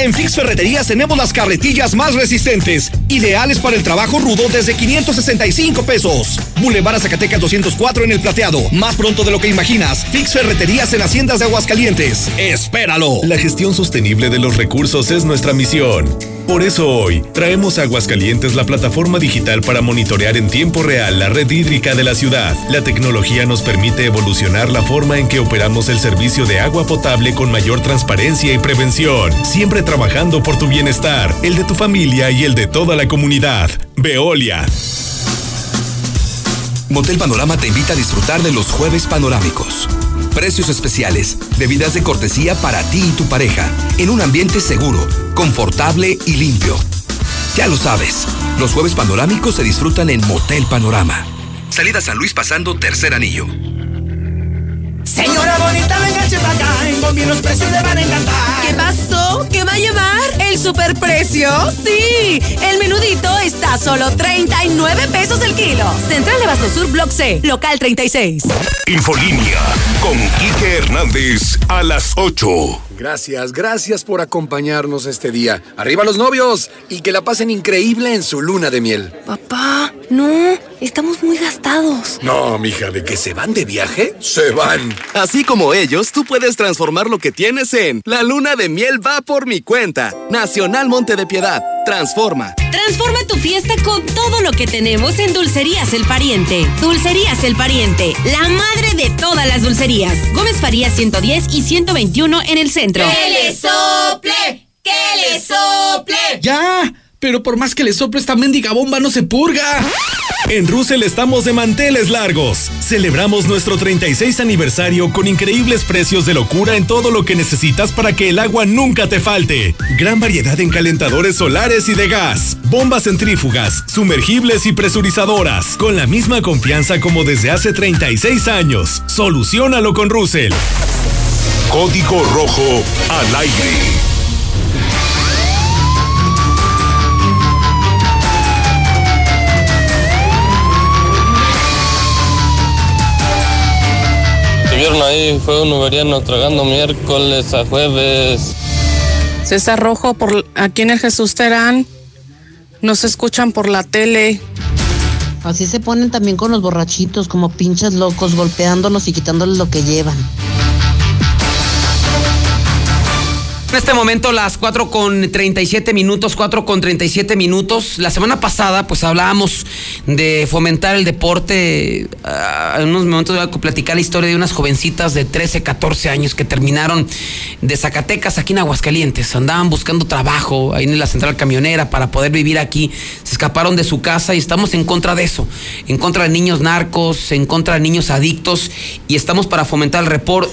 [0.00, 5.82] En Fix Ferreterías tenemos las carretillas más resistentes, ideales para el trabajo rudo desde 565
[5.82, 6.38] pesos.
[6.60, 8.62] Boulevard a Zacatecas 204 en el plateado.
[8.70, 10.06] Más pronto de lo que imaginas.
[10.12, 12.30] Fix Ferreterías en Haciendas de Aguascalientes.
[12.38, 13.20] ¡Espéralo!
[13.24, 16.37] La gestión sostenible de los recursos es nuestra misión.
[16.48, 21.48] Por eso hoy traemos Aguascalientes la plataforma digital para monitorear en tiempo real la red
[21.50, 22.56] hídrica de la ciudad.
[22.70, 27.34] La tecnología nos permite evolucionar la forma en que operamos el servicio de agua potable
[27.34, 32.44] con mayor transparencia y prevención, siempre trabajando por tu bienestar, el de tu familia y
[32.44, 33.70] el de toda la comunidad.
[33.96, 34.64] Veolia.
[36.88, 39.86] Motel Panorama te invita a disfrutar de los jueves panorámicos.
[40.34, 43.68] Precios especiales, bebidas de cortesía para ti y tu pareja,
[43.98, 46.76] en un ambiente seguro, confortable y limpio.
[47.56, 48.26] Ya lo sabes,
[48.58, 51.26] los jueves panorámicos se disfrutan en Motel Panorama.
[51.70, 53.46] Salida San Luis pasando tercer anillo.
[55.08, 56.88] Señora bonita, venga para acá.
[56.88, 58.66] En Bombi los precios le van a encantar.
[58.66, 59.48] ¿Qué pasó?
[59.50, 60.22] ¿Qué va a llevar?
[60.38, 61.50] ¿El superprecio?
[61.84, 62.42] Sí.
[62.62, 65.84] El menudito está a solo 39 pesos el kilo.
[66.08, 68.44] Central de Basto Sur, Block C, local 36.
[68.86, 69.60] Infolínea
[70.00, 72.87] con Quique Hernández a las 8.
[72.98, 75.62] Gracias, gracias por acompañarnos este día.
[75.76, 79.12] Arriba los novios y que la pasen increíble en su luna de miel.
[79.24, 80.58] Papá, no.
[80.80, 82.18] Estamos muy gastados.
[82.22, 84.92] No, mija, de que se van de viaje, se van.
[85.14, 89.20] Así como ellos, tú puedes transformar lo que tienes en La luna de miel va
[89.20, 90.12] por mi cuenta.
[90.30, 91.62] Nacional Monte de Piedad.
[91.88, 92.54] Transforma.
[92.70, 96.66] Transforma tu fiesta con todo lo que tenemos en Dulcerías El Pariente.
[96.82, 100.12] Dulcerías El Pariente, la madre de todas las dulcerías.
[100.34, 103.06] Gómez Faría 110 y 121 en el centro.
[103.08, 104.68] ¡Que le sople!
[104.82, 106.16] ¡Que le sople!
[106.42, 106.92] ¡Ya!
[107.20, 109.84] Pero por más que le sople esta mendiga bomba no se purga.
[110.48, 112.70] En Russell estamos de manteles largos.
[112.80, 118.14] Celebramos nuestro 36 aniversario con increíbles precios de locura en todo lo que necesitas para
[118.14, 119.74] que el agua nunca te falte.
[119.98, 126.06] Gran variedad en calentadores solares y de gas, bombas centrífugas, sumergibles y presurizadoras, con la
[126.06, 129.02] misma confianza como desde hace 36 años.
[129.06, 130.52] Solucionalo con Russell.
[131.70, 134.17] Código Rojo al aire.
[144.96, 148.54] Ahí fue un uberiano tragando miércoles a jueves.
[149.44, 151.86] César Rojo, por aquí en el Jesús Terán,
[152.82, 154.40] nos escuchan por la tele.
[155.44, 159.82] Así se ponen también con los borrachitos, como pinches locos, golpeándolos y quitándoles lo que
[159.82, 160.16] llevan.
[163.70, 167.98] En este momento las 4 con 37 minutos, 4 con 37 minutos.
[167.98, 169.66] La semana pasada pues hablábamos
[170.06, 172.08] de fomentar el deporte.
[172.24, 176.08] Uh, en unos momentos voy a platicar la historia de unas jovencitas de 13, 14
[176.08, 177.06] años que terminaron
[177.60, 179.36] de Zacatecas aquí en Aguascalientes.
[179.36, 182.90] Andaban buscando trabajo ahí en la central camionera para poder vivir aquí.
[183.22, 185.46] Se escaparon de su casa y estamos en contra de eso.
[185.88, 188.70] En contra de niños narcos, en contra de niños adictos
[189.08, 190.04] y estamos para fomentar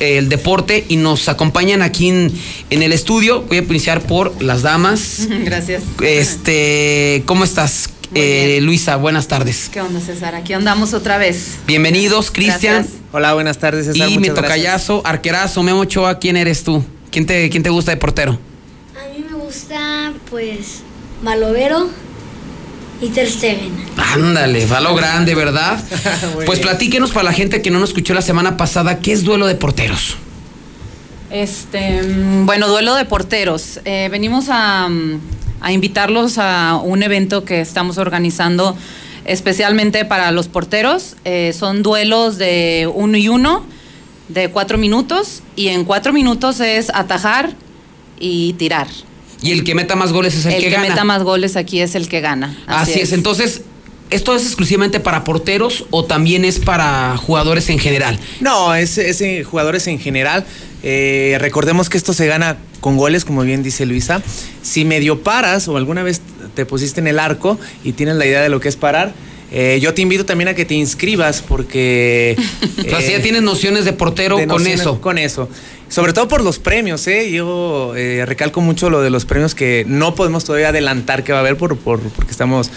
[0.02, 2.34] el, deporte y nos acompañan aquí en,
[2.70, 3.44] en el estudio estudio.
[3.44, 5.28] Voy a iniciar por las damas.
[5.44, 5.84] Gracias.
[6.02, 7.92] Este, ¿cómo estás?
[8.16, 9.70] Eh, Luisa, buenas tardes.
[9.72, 10.34] ¿Qué onda, César?
[10.34, 11.58] Aquí andamos otra vez.
[11.68, 12.88] Bienvenidos, Cristian.
[13.12, 14.10] Hola, buenas tardes, César.
[14.10, 16.84] Y mi tocayazo, arquerazo, Memo Ochoa, ¿quién eres tú?
[17.12, 18.40] ¿Quién te, ¿Quién te gusta de portero?
[19.00, 20.80] A mí me gusta, pues,
[21.22, 21.88] Malovero
[23.04, 23.72] y Ter Stegen.
[23.98, 25.78] Ándale, falo grande, ¿verdad?
[26.48, 29.46] pues platíquenos para la gente que no nos escuchó la semana pasada, ¿qué es duelo
[29.46, 30.18] de porteros?
[31.30, 32.02] Este,
[32.44, 33.80] bueno, duelo de porteros.
[33.86, 34.90] Eh, venimos a,
[35.62, 38.76] a, invitarlos a un evento que estamos organizando
[39.26, 41.16] especialmente para los porteros.
[41.26, 43.66] Eh, son duelos de uno y uno,
[44.30, 47.54] de cuatro minutos, y en cuatro minutos es atajar
[48.20, 48.88] y tirar.
[49.42, 50.76] Y el que meta más goles es el, que, gana.
[50.78, 52.58] El que meta más goles aquí es el que gana.
[52.68, 53.08] Así, Así es.
[53.10, 53.14] es.
[53.14, 53.62] Entonces,
[54.10, 58.20] ¿Esto es exclusivamente para porteros o también es para jugadores en general?
[58.40, 60.46] No, es, es en jugadores en general.
[60.84, 64.22] Eh, recordemos que esto se gana con goles, como bien dice Luisa.
[64.62, 66.22] Si medio paras o alguna vez
[66.54, 69.14] te pusiste en el arco y tienes la idea de lo que es parar,
[69.52, 72.36] eh, yo te invito también a que te inscribas porque...
[72.78, 75.02] Eh, o sea, ya tienes nociones de portero de con eso.
[75.02, 75.50] Con eso.
[75.88, 77.32] Sobre todo por los premios, ¿eh?
[77.32, 81.40] Yo eh, recalco mucho lo de los premios que no podemos todavía adelantar que va
[81.40, 82.72] a haber por, por porque estamos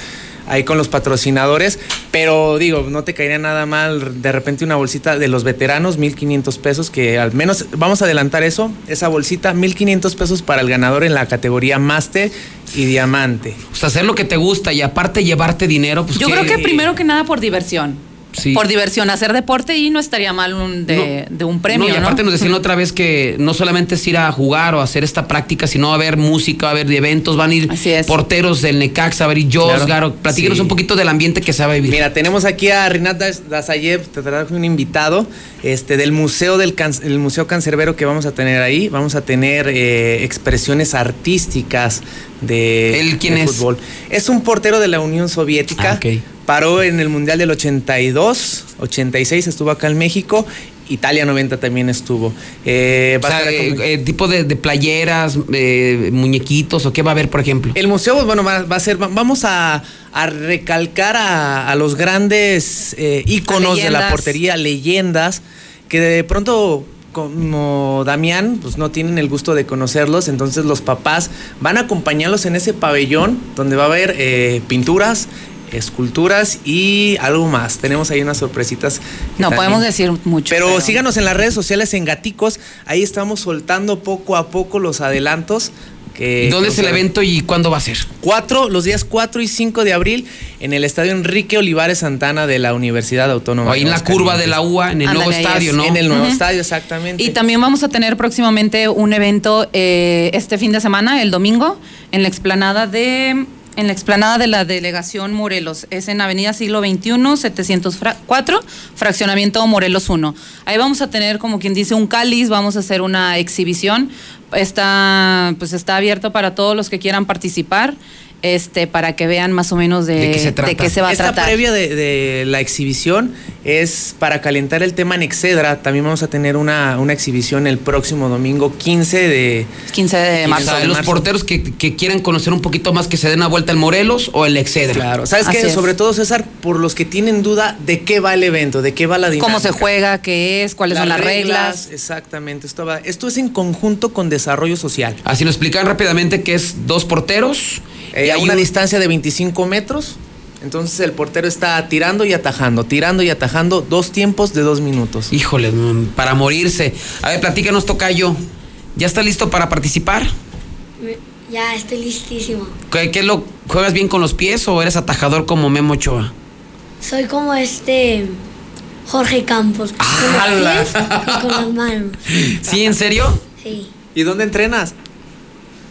[0.48, 1.78] ahí con los patrocinadores,
[2.10, 6.58] pero digo, no te caería nada mal de repente una bolsita de los veteranos, 1500
[6.58, 11.04] pesos, que al menos vamos a adelantar eso, esa bolsita, 1500 pesos para el ganador
[11.04, 12.30] en la categoría máster
[12.74, 13.54] y diamante.
[13.72, 16.58] O sea, hacer lo que te gusta y aparte llevarte dinero, pues Yo creo que
[16.58, 18.07] primero que nada por diversión.
[18.54, 21.88] Por diversión, hacer deporte y no estaría mal un de, de, un premio.
[21.88, 24.80] No, y aparte nos decían otra vez que no solamente es ir a jugar o
[24.80, 27.68] hacer esta práctica, sino a ver música, a ver eventos, van a ir
[28.06, 29.86] porteros del Necaxa, a ver y Josgar.
[29.86, 30.14] Claro.
[30.14, 30.62] Platíquenos sí.
[30.62, 31.90] un poquito del ambiente que se va a vivir.
[31.90, 35.26] Mira, tenemos aquí a Rinat Dazayev, te trajo un invitado
[35.62, 38.88] este, del Museo del Can el Museo Cancerbero que vamos a tener ahí.
[38.88, 42.02] Vamos a tener eh, expresiones artísticas
[42.40, 43.52] de, ¿El quién de es?
[43.52, 43.78] fútbol.
[44.10, 45.92] Es un portero de la Unión Soviética.
[45.92, 50.46] Ah, okay paró en el Mundial del 82, 86 estuvo acá en México.
[50.88, 52.32] Italia 90 también estuvo.
[52.64, 57.12] Eh, o sea, eh, eh, tipo de, de playeras, eh, muñequitos o qué va a
[57.12, 57.72] haber, por ejemplo.
[57.74, 59.82] El museo, bueno, va, va a ser, vamos a,
[60.14, 62.96] a recalcar a, a, los grandes
[63.26, 65.42] íconos de la portería, leyendas,
[65.90, 71.30] que de pronto como Damián, pues no tienen el gusto de conocerlos, entonces los papás
[71.60, 75.26] van a acompañarlos en ese pabellón donde va a haber eh, pinturas,
[75.72, 77.78] esculturas y algo más.
[77.78, 79.00] Tenemos ahí unas sorpresitas.
[79.38, 79.56] No también.
[79.56, 80.54] podemos decir mucho.
[80.54, 82.60] Pero, pero, síganos en las redes sociales en Gaticos.
[82.86, 85.72] Ahí estamos soltando poco a poco los adelantos.
[86.14, 87.98] Que, ¿Dónde es el evento y cuándo va a ser?
[88.20, 90.26] Cuatro, los días 4 y 5 de abril
[90.58, 93.72] en el estadio Enrique Olivares Santana de la Universidad Autónoma.
[93.72, 95.84] Ahí en la curva de la UA, en el Andale, nuevo estadio, ¿no?
[95.84, 96.32] En el nuevo uh -huh.
[96.32, 97.22] estadio, exactamente.
[97.22, 101.78] Y también vamos a tener próximamente un evento eh, este fin de semana, el domingo,
[102.10, 103.46] en la explanada de
[103.78, 105.86] en la explanada de la delegación Morelos.
[105.90, 108.60] Es en Avenida Siglo XXI, 704,
[108.96, 110.34] fraccionamiento Morelos 1.
[110.64, 114.10] Ahí vamos a tener, como quien dice, un cáliz, vamos a hacer una exhibición.
[114.52, 117.94] Está, pues está abierto para todos los que quieran participar
[118.42, 121.46] este, para que vean más o menos de, qué, se va a Esta tratar.
[121.46, 123.34] previa de, la exhibición
[123.64, 125.82] es para calentar el tema en Excedra.
[125.82, 130.76] También vamos a tener una, una exhibición el próximo domingo 15 de, 15 de marzo.
[130.76, 133.72] de los porteros que, que, quieran conocer un poquito más que se den una vuelta
[133.72, 134.94] al Morelos o el Excedra.
[134.94, 135.68] Claro, ¿sabes qué?
[135.70, 139.06] Sobre todo, César, por los que tienen duda de qué va el evento, de qué
[139.06, 139.46] va la dinámica.
[139.46, 141.88] Cómo se juega, qué es, cuáles son las reglas.
[141.90, 145.16] Exactamente, esto, va, esto es en conjunto con desarrollo social.
[145.24, 147.82] Así nos explican rápidamente que es dos porteros
[148.18, 150.16] eh, a una distancia de 25 metros.
[150.62, 155.32] Entonces el portero está tirando y atajando, tirando y atajando, dos tiempos de dos minutos.
[155.32, 156.94] Híjole, mm, para morirse.
[157.22, 158.34] A ver, platícanos, Tocayo.
[158.96, 160.26] ¿Ya está listo para participar?
[161.50, 162.66] Ya, estoy listísimo.
[162.90, 166.32] ¿Qué, lo juegas bien con los pies o eres atajador como Memo Ochoa?
[167.00, 168.26] Soy como este
[169.06, 172.12] Jorge Campos, con los pies y con las manos.
[172.62, 173.40] ¿Sí, en serio?
[173.62, 173.88] Sí.
[174.14, 174.94] ¿Y dónde entrenas?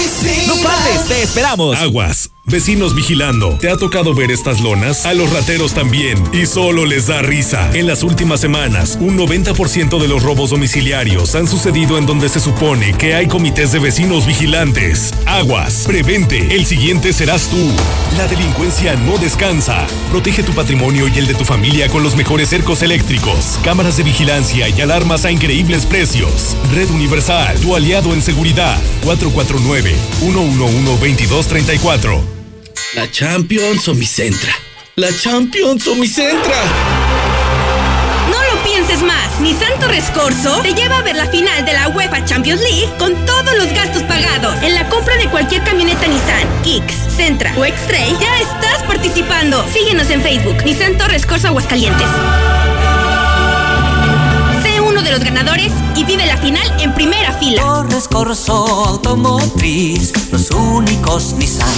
[0.47, 1.79] No faltes, te esperamos.
[1.79, 2.31] Aguas.
[2.51, 3.59] Vecinos vigilando.
[3.61, 5.05] ¿Te ha tocado ver estas lonas?
[5.05, 6.19] A los rateros también.
[6.33, 7.71] Y solo les da risa.
[7.75, 12.41] En las últimas semanas, un 90% de los robos domiciliarios han sucedido en donde se
[12.41, 15.13] supone que hay comités de vecinos vigilantes.
[15.27, 15.85] Aguas.
[15.87, 16.55] Prevente.
[16.55, 17.71] El siguiente serás tú.
[18.17, 19.87] La delincuencia no descansa.
[20.11, 24.05] Protege tu patrimonio y el de tu familia con los mejores cercos eléctricos, cámaras de
[24.05, 26.57] vigilancia y alarmas a increíbles precios.
[26.75, 28.81] Red Universal, tu aliado en seguridad.
[29.03, 32.38] 449 111 2234.
[32.95, 34.53] La Champions o mi Centra.
[34.97, 36.57] La Champions o mi Centra.
[38.31, 39.39] No lo pienses más.
[39.41, 40.11] Nissan Torres
[40.63, 44.03] te lleva a ver la final de la UEFA Champions League con todos los gastos
[44.05, 44.63] pagados.
[44.63, 49.67] En la compra de cualquier camioneta Nissan, Kicks, Centra o X-Trail, ya estás participando.
[49.71, 50.65] Síguenos en Facebook.
[50.65, 52.09] Nissan Torres Corso Aguascalientes
[55.09, 57.63] de los ganadores y vive la final en primera fila.
[57.63, 61.69] Torres Corso Automotriz, los únicos Nissan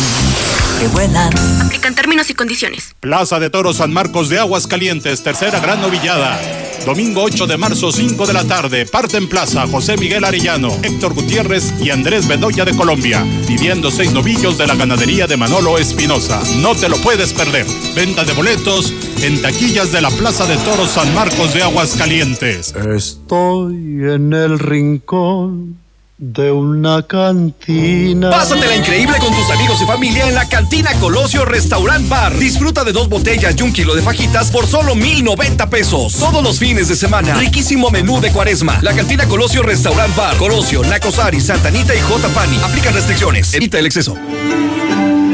[0.81, 1.31] que vuelan.
[1.61, 2.97] Aplican términos y condiciones.
[3.01, 6.41] Plaza de Toros San Marcos de Aguas Calientes, tercera gran novillada.
[6.87, 8.87] Domingo 8 de marzo, 5 de la tarde.
[8.87, 13.22] Parte en plaza José Miguel Arellano, Héctor Gutiérrez y Andrés Bedoya de Colombia.
[13.47, 16.41] Viviendo seis novillos de la ganadería de Manolo Espinosa.
[16.57, 17.66] No te lo puedes perder.
[17.95, 22.74] Venta de boletos en taquillas de la Plaza de Toros San Marcos de Aguascalientes.
[23.31, 23.76] Estoy
[24.12, 25.78] en el rincón
[26.18, 28.28] de una cantina.
[28.28, 32.37] Pásatela increíble con tus amigos y familia en la cantina Colosio Restaurant Bar.
[32.37, 36.14] Disfruta de dos botellas y un kilo de fajitas por solo mil noventa pesos.
[36.14, 37.35] Todos los fines de semana.
[37.35, 38.81] Riquísimo menú de cuaresma.
[38.83, 40.37] La cantina Colosio Restaurant Bar.
[40.37, 42.28] Colosio, Nacosari, Santanita y J.
[42.31, 42.57] Pani.
[42.64, 43.55] Aplica restricciones.
[43.55, 44.16] Evita el exceso.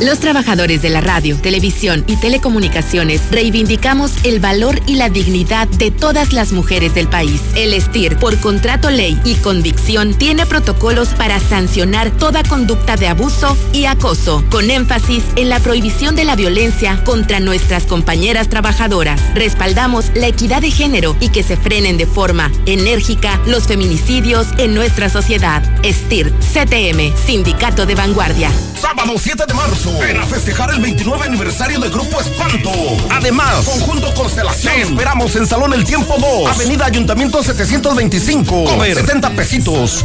[0.00, 5.90] Los trabajadores de la radio, televisión y telecomunicaciones reivindicamos el valor y la dignidad de
[5.90, 7.42] todas las mujeres del país.
[7.54, 13.58] El STIR, por contrato ley y convicción, tiene protocolos para sancionar toda conducta de abuso
[13.74, 19.20] y acoso, con énfasis en la prohibición de la violencia contra nuestras compañeras trabajadoras.
[19.34, 24.74] Respaldamos la equidad de género y que se frenen de forma enérgica los feminicidios en
[24.74, 25.62] nuestra sociedad.
[25.84, 28.50] STIR, CTM, Sindicato de Vanguardia.
[28.80, 32.70] Sábado 7 de marzo, ven a festejar el 29 aniversario de Grupo Espanto.
[33.10, 34.74] Además, Conjunto Constelación.
[34.74, 38.64] Te esperamos en Salón El Tiempo 2, Avenida Ayuntamiento 725.
[38.64, 40.04] Comer 70 pesitos.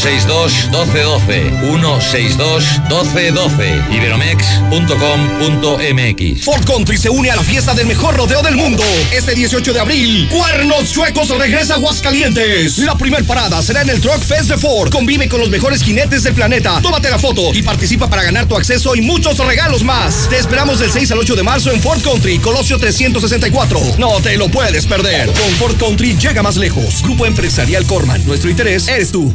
[0.00, 8.40] 162 1212 162 1212 iberomex.com.mx Ford Country se une a la fiesta del mejor rodeo
[8.40, 8.82] del mundo.
[9.12, 12.78] Este 18 de abril, Cuernos Chuecos regresa a Aguascalientes.
[12.78, 14.90] La primer parada será en el Truck Fest de Ford.
[14.90, 16.80] Convive con los mejores jinetes del planeta.
[16.80, 20.30] Tómate la foto y participa para ganar tu acceso y muchos regalos más.
[20.30, 23.96] Te esperamos del 6 al 8 de marzo en Ford Country, Colosio 364.
[23.98, 25.26] No te lo puedes perder.
[25.26, 27.02] Con Ford Country llega más lejos.
[27.02, 28.24] Grupo Empresarial Corman.
[28.26, 29.34] Nuestro interés eres tú.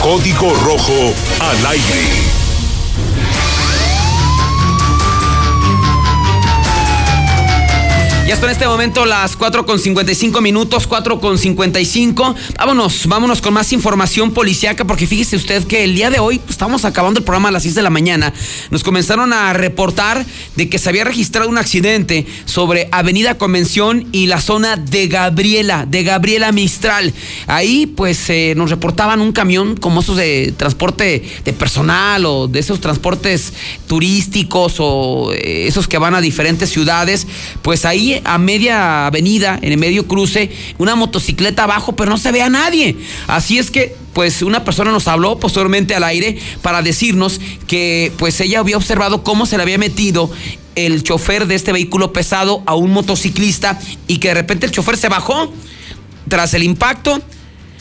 [0.00, 2.53] Código Rojo al aire.
[8.26, 12.34] Ya son en este momento las 4 con 55 minutos, 4 con 55.
[12.56, 16.52] Vámonos, vámonos con más información policiaca, porque fíjese usted que el día de hoy, pues,
[16.52, 18.32] estamos acabando el programa a las 6 de la mañana,
[18.70, 20.24] nos comenzaron a reportar
[20.56, 25.84] de que se había registrado un accidente sobre Avenida Convención y la zona de Gabriela,
[25.86, 27.12] de Gabriela Mistral.
[27.46, 32.60] Ahí, pues, eh, nos reportaban un camión como esos de transporte de personal o de
[32.60, 33.52] esos transportes
[33.86, 37.26] turísticos o eh, esos que van a diferentes ciudades.
[37.60, 42.32] Pues ahí a media avenida, en el medio cruce, una motocicleta abajo, pero no se
[42.32, 42.96] ve a nadie.
[43.26, 48.40] Así es que, pues, una persona nos habló posteriormente al aire para decirnos que, pues,
[48.40, 50.30] ella había observado cómo se le había metido
[50.74, 54.96] el chofer de este vehículo pesado a un motociclista y que de repente el chofer
[54.96, 55.52] se bajó
[56.28, 57.20] tras el impacto,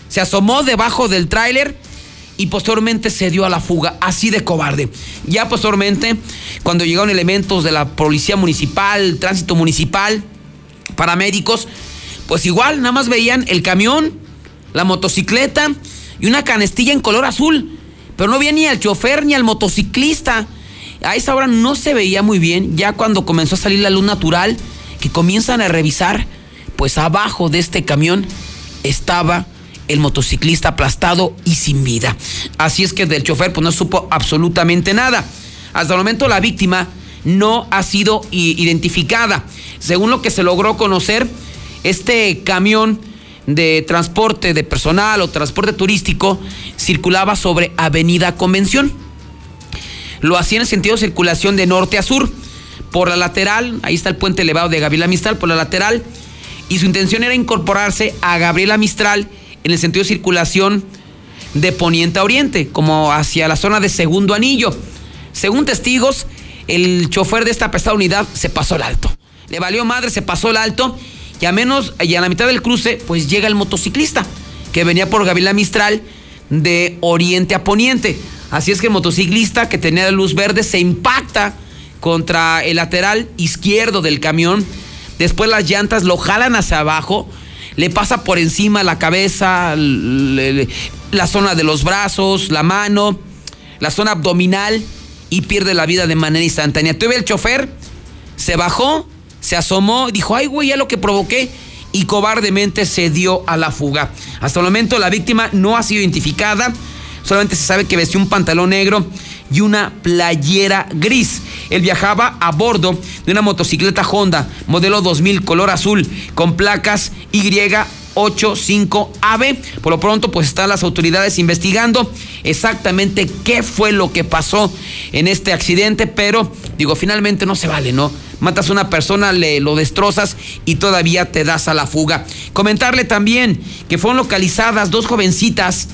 [0.09, 1.77] se asomó debajo del tráiler
[2.37, 4.89] y posteriormente se dio a la fuga, así de cobarde.
[5.27, 6.15] Ya posteriormente,
[6.63, 10.23] cuando llegaron elementos de la policía municipal, tránsito municipal,
[10.95, 11.67] paramédicos,
[12.27, 14.13] pues igual, nada más veían el camión,
[14.73, 15.71] la motocicleta
[16.19, 17.77] y una canestilla en color azul,
[18.17, 20.47] pero no veía ni al chofer ni al motociclista.
[21.03, 24.03] A esa hora no se veía muy bien, ya cuando comenzó a salir la luz
[24.03, 24.57] natural,
[24.99, 26.25] que comienzan a revisar,
[26.77, 28.25] pues abajo de este camión
[28.83, 29.45] estaba
[29.93, 32.15] el motociclista aplastado y sin vida.
[32.57, 35.23] Así es que del chofer pues no supo absolutamente nada.
[35.73, 36.87] Hasta el momento la víctima
[37.23, 39.45] no ha sido identificada.
[39.79, 41.27] Según lo que se logró conocer,
[41.83, 42.99] este camión
[43.47, 46.39] de transporte de personal o transporte turístico
[46.77, 48.91] circulaba sobre Avenida Convención.
[50.21, 52.29] Lo hacía en sentido de circulación de norte a sur.
[52.91, 56.03] Por la lateral, ahí está el puente elevado de Gabriela Mistral, por la lateral.
[56.69, 59.29] Y su intención era incorporarse a Gabriela Mistral
[59.63, 60.83] en el sentido de circulación
[61.53, 64.75] de poniente a oriente, como hacia la zona de segundo anillo.
[65.31, 66.27] Según testigos,
[66.67, 69.11] el chofer de esta pesada unidad se pasó el alto.
[69.49, 70.97] Le valió madre, se pasó el alto
[71.39, 74.25] y a menos, y a la mitad del cruce, pues llega el motociclista
[74.71, 76.01] que venía por Gabriela Mistral
[76.49, 78.17] de oriente a poniente.
[78.49, 81.53] Así es que el motociclista que tenía la luz verde se impacta
[81.99, 84.65] contra el lateral izquierdo del camión.
[85.19, 87.29] Después las llantas lo jalan hacia abajo
[87.75, 93.19] le pasa por encima la cabeza, la zona de los brazos, la mano,
[93.79, 94.83] la zona abdominal
[95.29, 96.97] y pierde la vida de manera instantánea.
[96.97, 97.69] Tuve el chofer,
[98.35, 99.07] se bajó,
[99.39, 101.49] se asomó, dijo, ay güey, ya lo que provoqué
[101.91, 104.11] y cobardemente se dio a la fuga.
[104.41, 106.73] Hasta el momento la víctima no ha sido identificada,
[107.23, 109.05] solamente se sabe que vestió un pantalón negro
[109.53, 111.41] y una playera gris.
[111.69, 119.57] Él viajaba a bordo de una motocicleta Honda, modelo 2000, color azul, con placas Y85AB.
[119.81, 122.11] Por lo pronto, pues están las autoridades investigando
[122.43, 124.73] exactamente qué fue lo que pasó
[125.11, 128.11] en este accidente, pero digo, finalmente no se vale, ¿no?
[128.39, 130.35] Matas a una persona, le lo destrozas
[130.65, 132.25] y todavía te das a la fuga.
[132.53, 135.87] Comentarle también que fueron localizadas dos jovencitas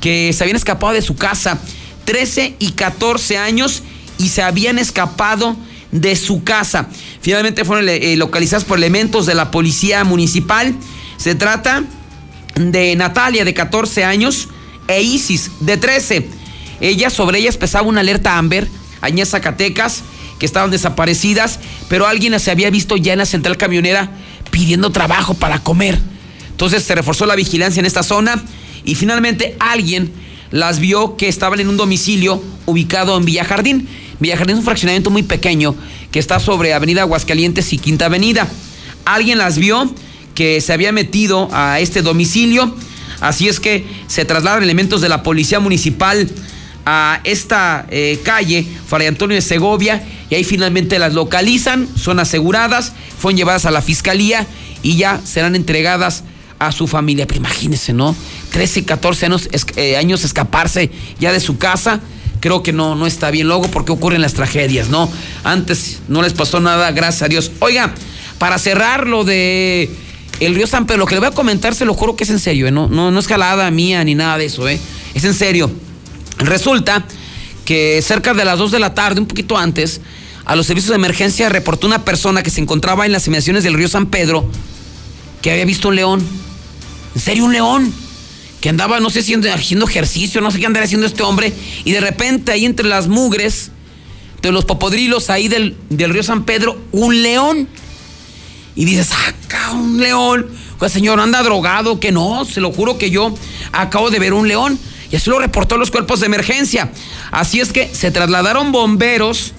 [0.00, 1.58] que se habían escapado de su casa
[2.06, 3.82] 13 y 14 años
[4.16, 5.56] y se habían escapado
[5.92, 6.88] de su casa.
[7.20, 10.74] Finalmente fueron eh, localizadas por elementos de la policía municipal.
[11.18, 11.84] Se trata
[12.54, 14.48] de Natalia, de 14 años,
[14.88, 16.28] e Isis, de 13.
[16.80, 18.68] Ella, sobre ellas pesaba una alerta Amber,
[19.02, 20.02] en Zacatecas,
[20.38, 24.10] que estaban desaparecidas, pero alguien las había visto ya en la central camionera
[24.50, 25.98] pidiendo trabajo para comer.
[26.50, 28.42] Entonces se reforzó la vigilancia en esta zona
[28.84, 30.12] y finalmente alguien
[30.50, 33.88] las vio que estaban en un domicilio ubicado en Villjardín.
[34.20, 35.74] Villjardín es un fraccionamiento muy pequeño
[36.10, 38.48] que está sobre Avenida Aguascalientes y Quinta Avenida.
[39.04, 39.92] Alguien las vio
[40.34, 42.74] que se había metido a este domicilio,
[43.20, 46.28] así es que se trasladan elementos de la Policía Municipal
[46.84, 52.92] a esta eh, calle, Fray Antonio de Segovia, y ahí finalmente las localizan, son aseguradas,
[53.18, 54.46] fueron llevadas a la fiscalía
[54.82, 56.22] y ya serán entregadas
[56.58, 57.26] a su familia.
[57.26, 58.14] Pero imagínense, ¿no?
[58.52, 62.00] 13, 14 años, eh, años escaparse ya de su casa,
[62.40, 63.46] creo que no, no está bien.
[63.48, 65.10] Luego, porque ocurren las tragedias, no?
[65.44, 67.52] Antes no les pasó nada, gracias a Dios.
[67.60, 67.94] Oiga,
[68.38, 69.90] para cerrar lo de
[70.40, 72.30] el río San Pedro, lo que le voy a comentar, se lo juro que es
[72.30, 72.70] en serio, ¿eh?
[72.70, 74.78] no, no, no es calada mía ni nada de eso, ¿eh?
[75.14, 75.70] Es en serio.
[76.38, 77.06] Resulta
[77.64, 80.00] que cerca de las 2 de la tarde, un poquito antes,
[80.44, 83.74] a los servicios de emergencia reportó una persona que se encontraba en las inmediaciones del
[83.74, 84.48] río San Pedro
[85.42, 86.45] que había visto un león.
[87.16, 87.94] En serio, un león
[88.60, 91.50] que andaba, no sé si haciendo ejercicio, no sé qué andaba haciendo este hombre,
[91.82, 93.70] y de repente ahí entre las mugres,
[94.42, 97.68] de los popodrilos ahí del, río San Pedro, un león.
[98.74, 100.46] Y dices, acá un león.
[100.78, 103.34] Pues señor, anda drogado, que no, se lo juro que yo
[103.72, 104.78] acabo de ver un león.
[105.10, 106.92] Y así lo reportó los cuerpos de emergencia.
[107.30, 109.54] Así es que se trasladaron bomberos.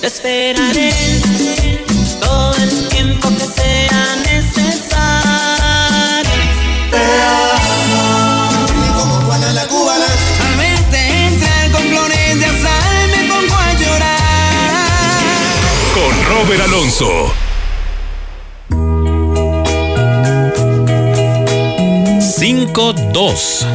[0.00, 0.92] Te esperaré
[2.20, 4.96] todo el tiempo que sea necesario.
[6.90, 8.66] Te amo.
[8.98, 10.06] Como Juana la cubana.
[10.46, 15.14] Al verte entrar con flores de azar me pongo a llorar.
[15.94, 17.32] Con Robert Alonso.
[22.20, 23.66] Cinco, dos.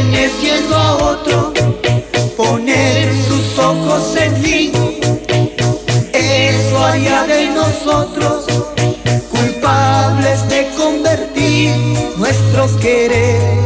[0.00, 1.52] Perteneciendo a otro
[2.36, 4.72] poner sus ojos en mí.
[6.12, 8.46] Eso haría de nosotros
[9.30, 11.76] culpables de convertir
[12.16, 13.59] nuestro querer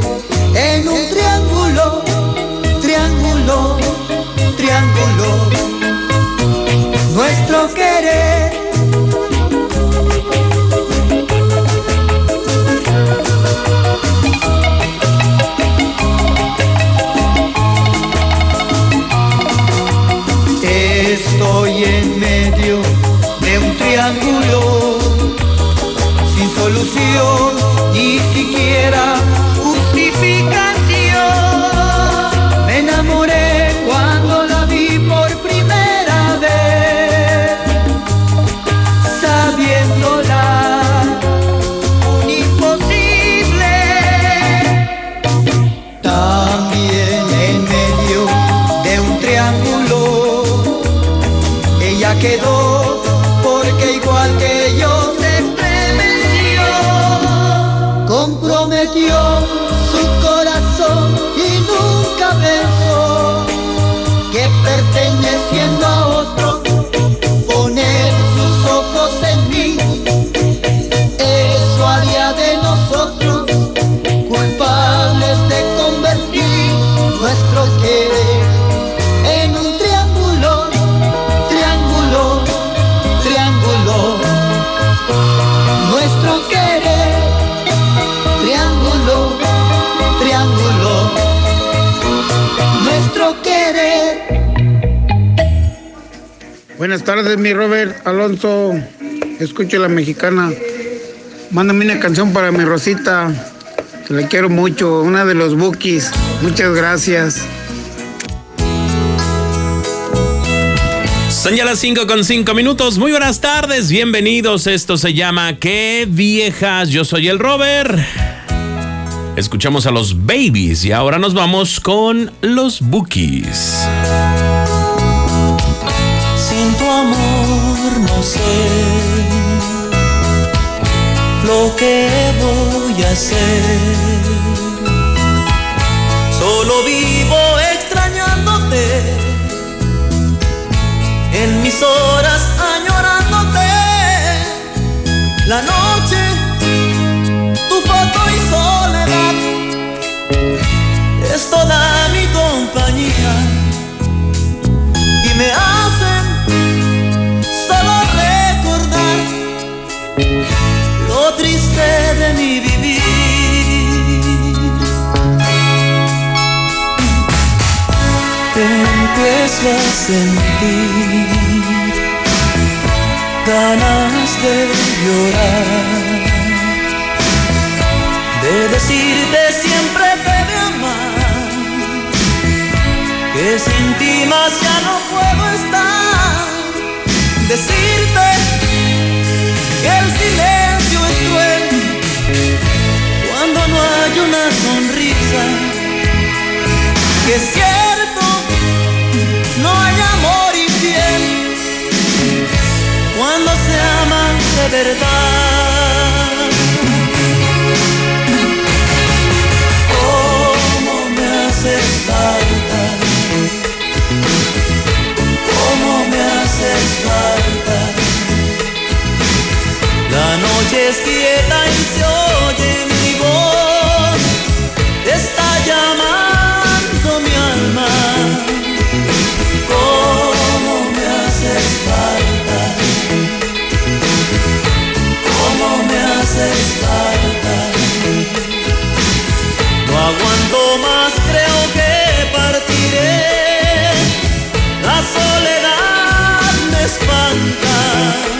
[28.84, 29.13] siquiera
[96.94, 98.72] Buenas tardes, mi Robert Alonso.
[99.40, 100.52] Escucho la mexicana.
[101.50, 103.32] Mándame una canción para mi Rosita.
[104.06, 105.02] Que la quiero mucho.
[105.02, 106.12] Una de los bookies.
[106.40, 107.42] Muchas gracias.
[111.30, 112.96] Son ya las 5 con 5 minutos.
[112.96, 114.68] Muy buenas tardes, bienvenidos.
[114.68, 116.90] Esto se llama Qué viejas.
[116.90, 117.98] Yo soy el Robert.
[119.34, 123.84] Escuchamos a los babies y ahora nos vamos con los bookies.
[131.76, 133.62] ¿Qué voy a hacer?
[136.38, 137.36] Solo vivo
[137.72, 138.84] extrañándote,
[141.32, 142.42] en mis horas
[142.76, 143.68] añorándote,
[145.46, 145.93] la noche,
[169.24, 171.62] empiezo a sentir
[173.46, 174.56] ganas de
[175.02, 175.86] llorar,
[178.42, 181.48] de decirte siempre te de amar,
[183.34, 186.44] que sin ti más ya no puedo estar,
[187.48, 188.26] decirte
[189.82, 191.64] que el silencio es cruel
[193.30, 195.44] cuando no hay una sonrisa,
[197.26, 197.93] que es
[204.56, 206.50] de verdad.
[209.94, 212.80] ¿Cómo me haces falta?
[215.50, 217.78] ¿Cómo me haces falta?
[220.10, 221.63] La noche es quieta.
[247.60, 248.33] cinta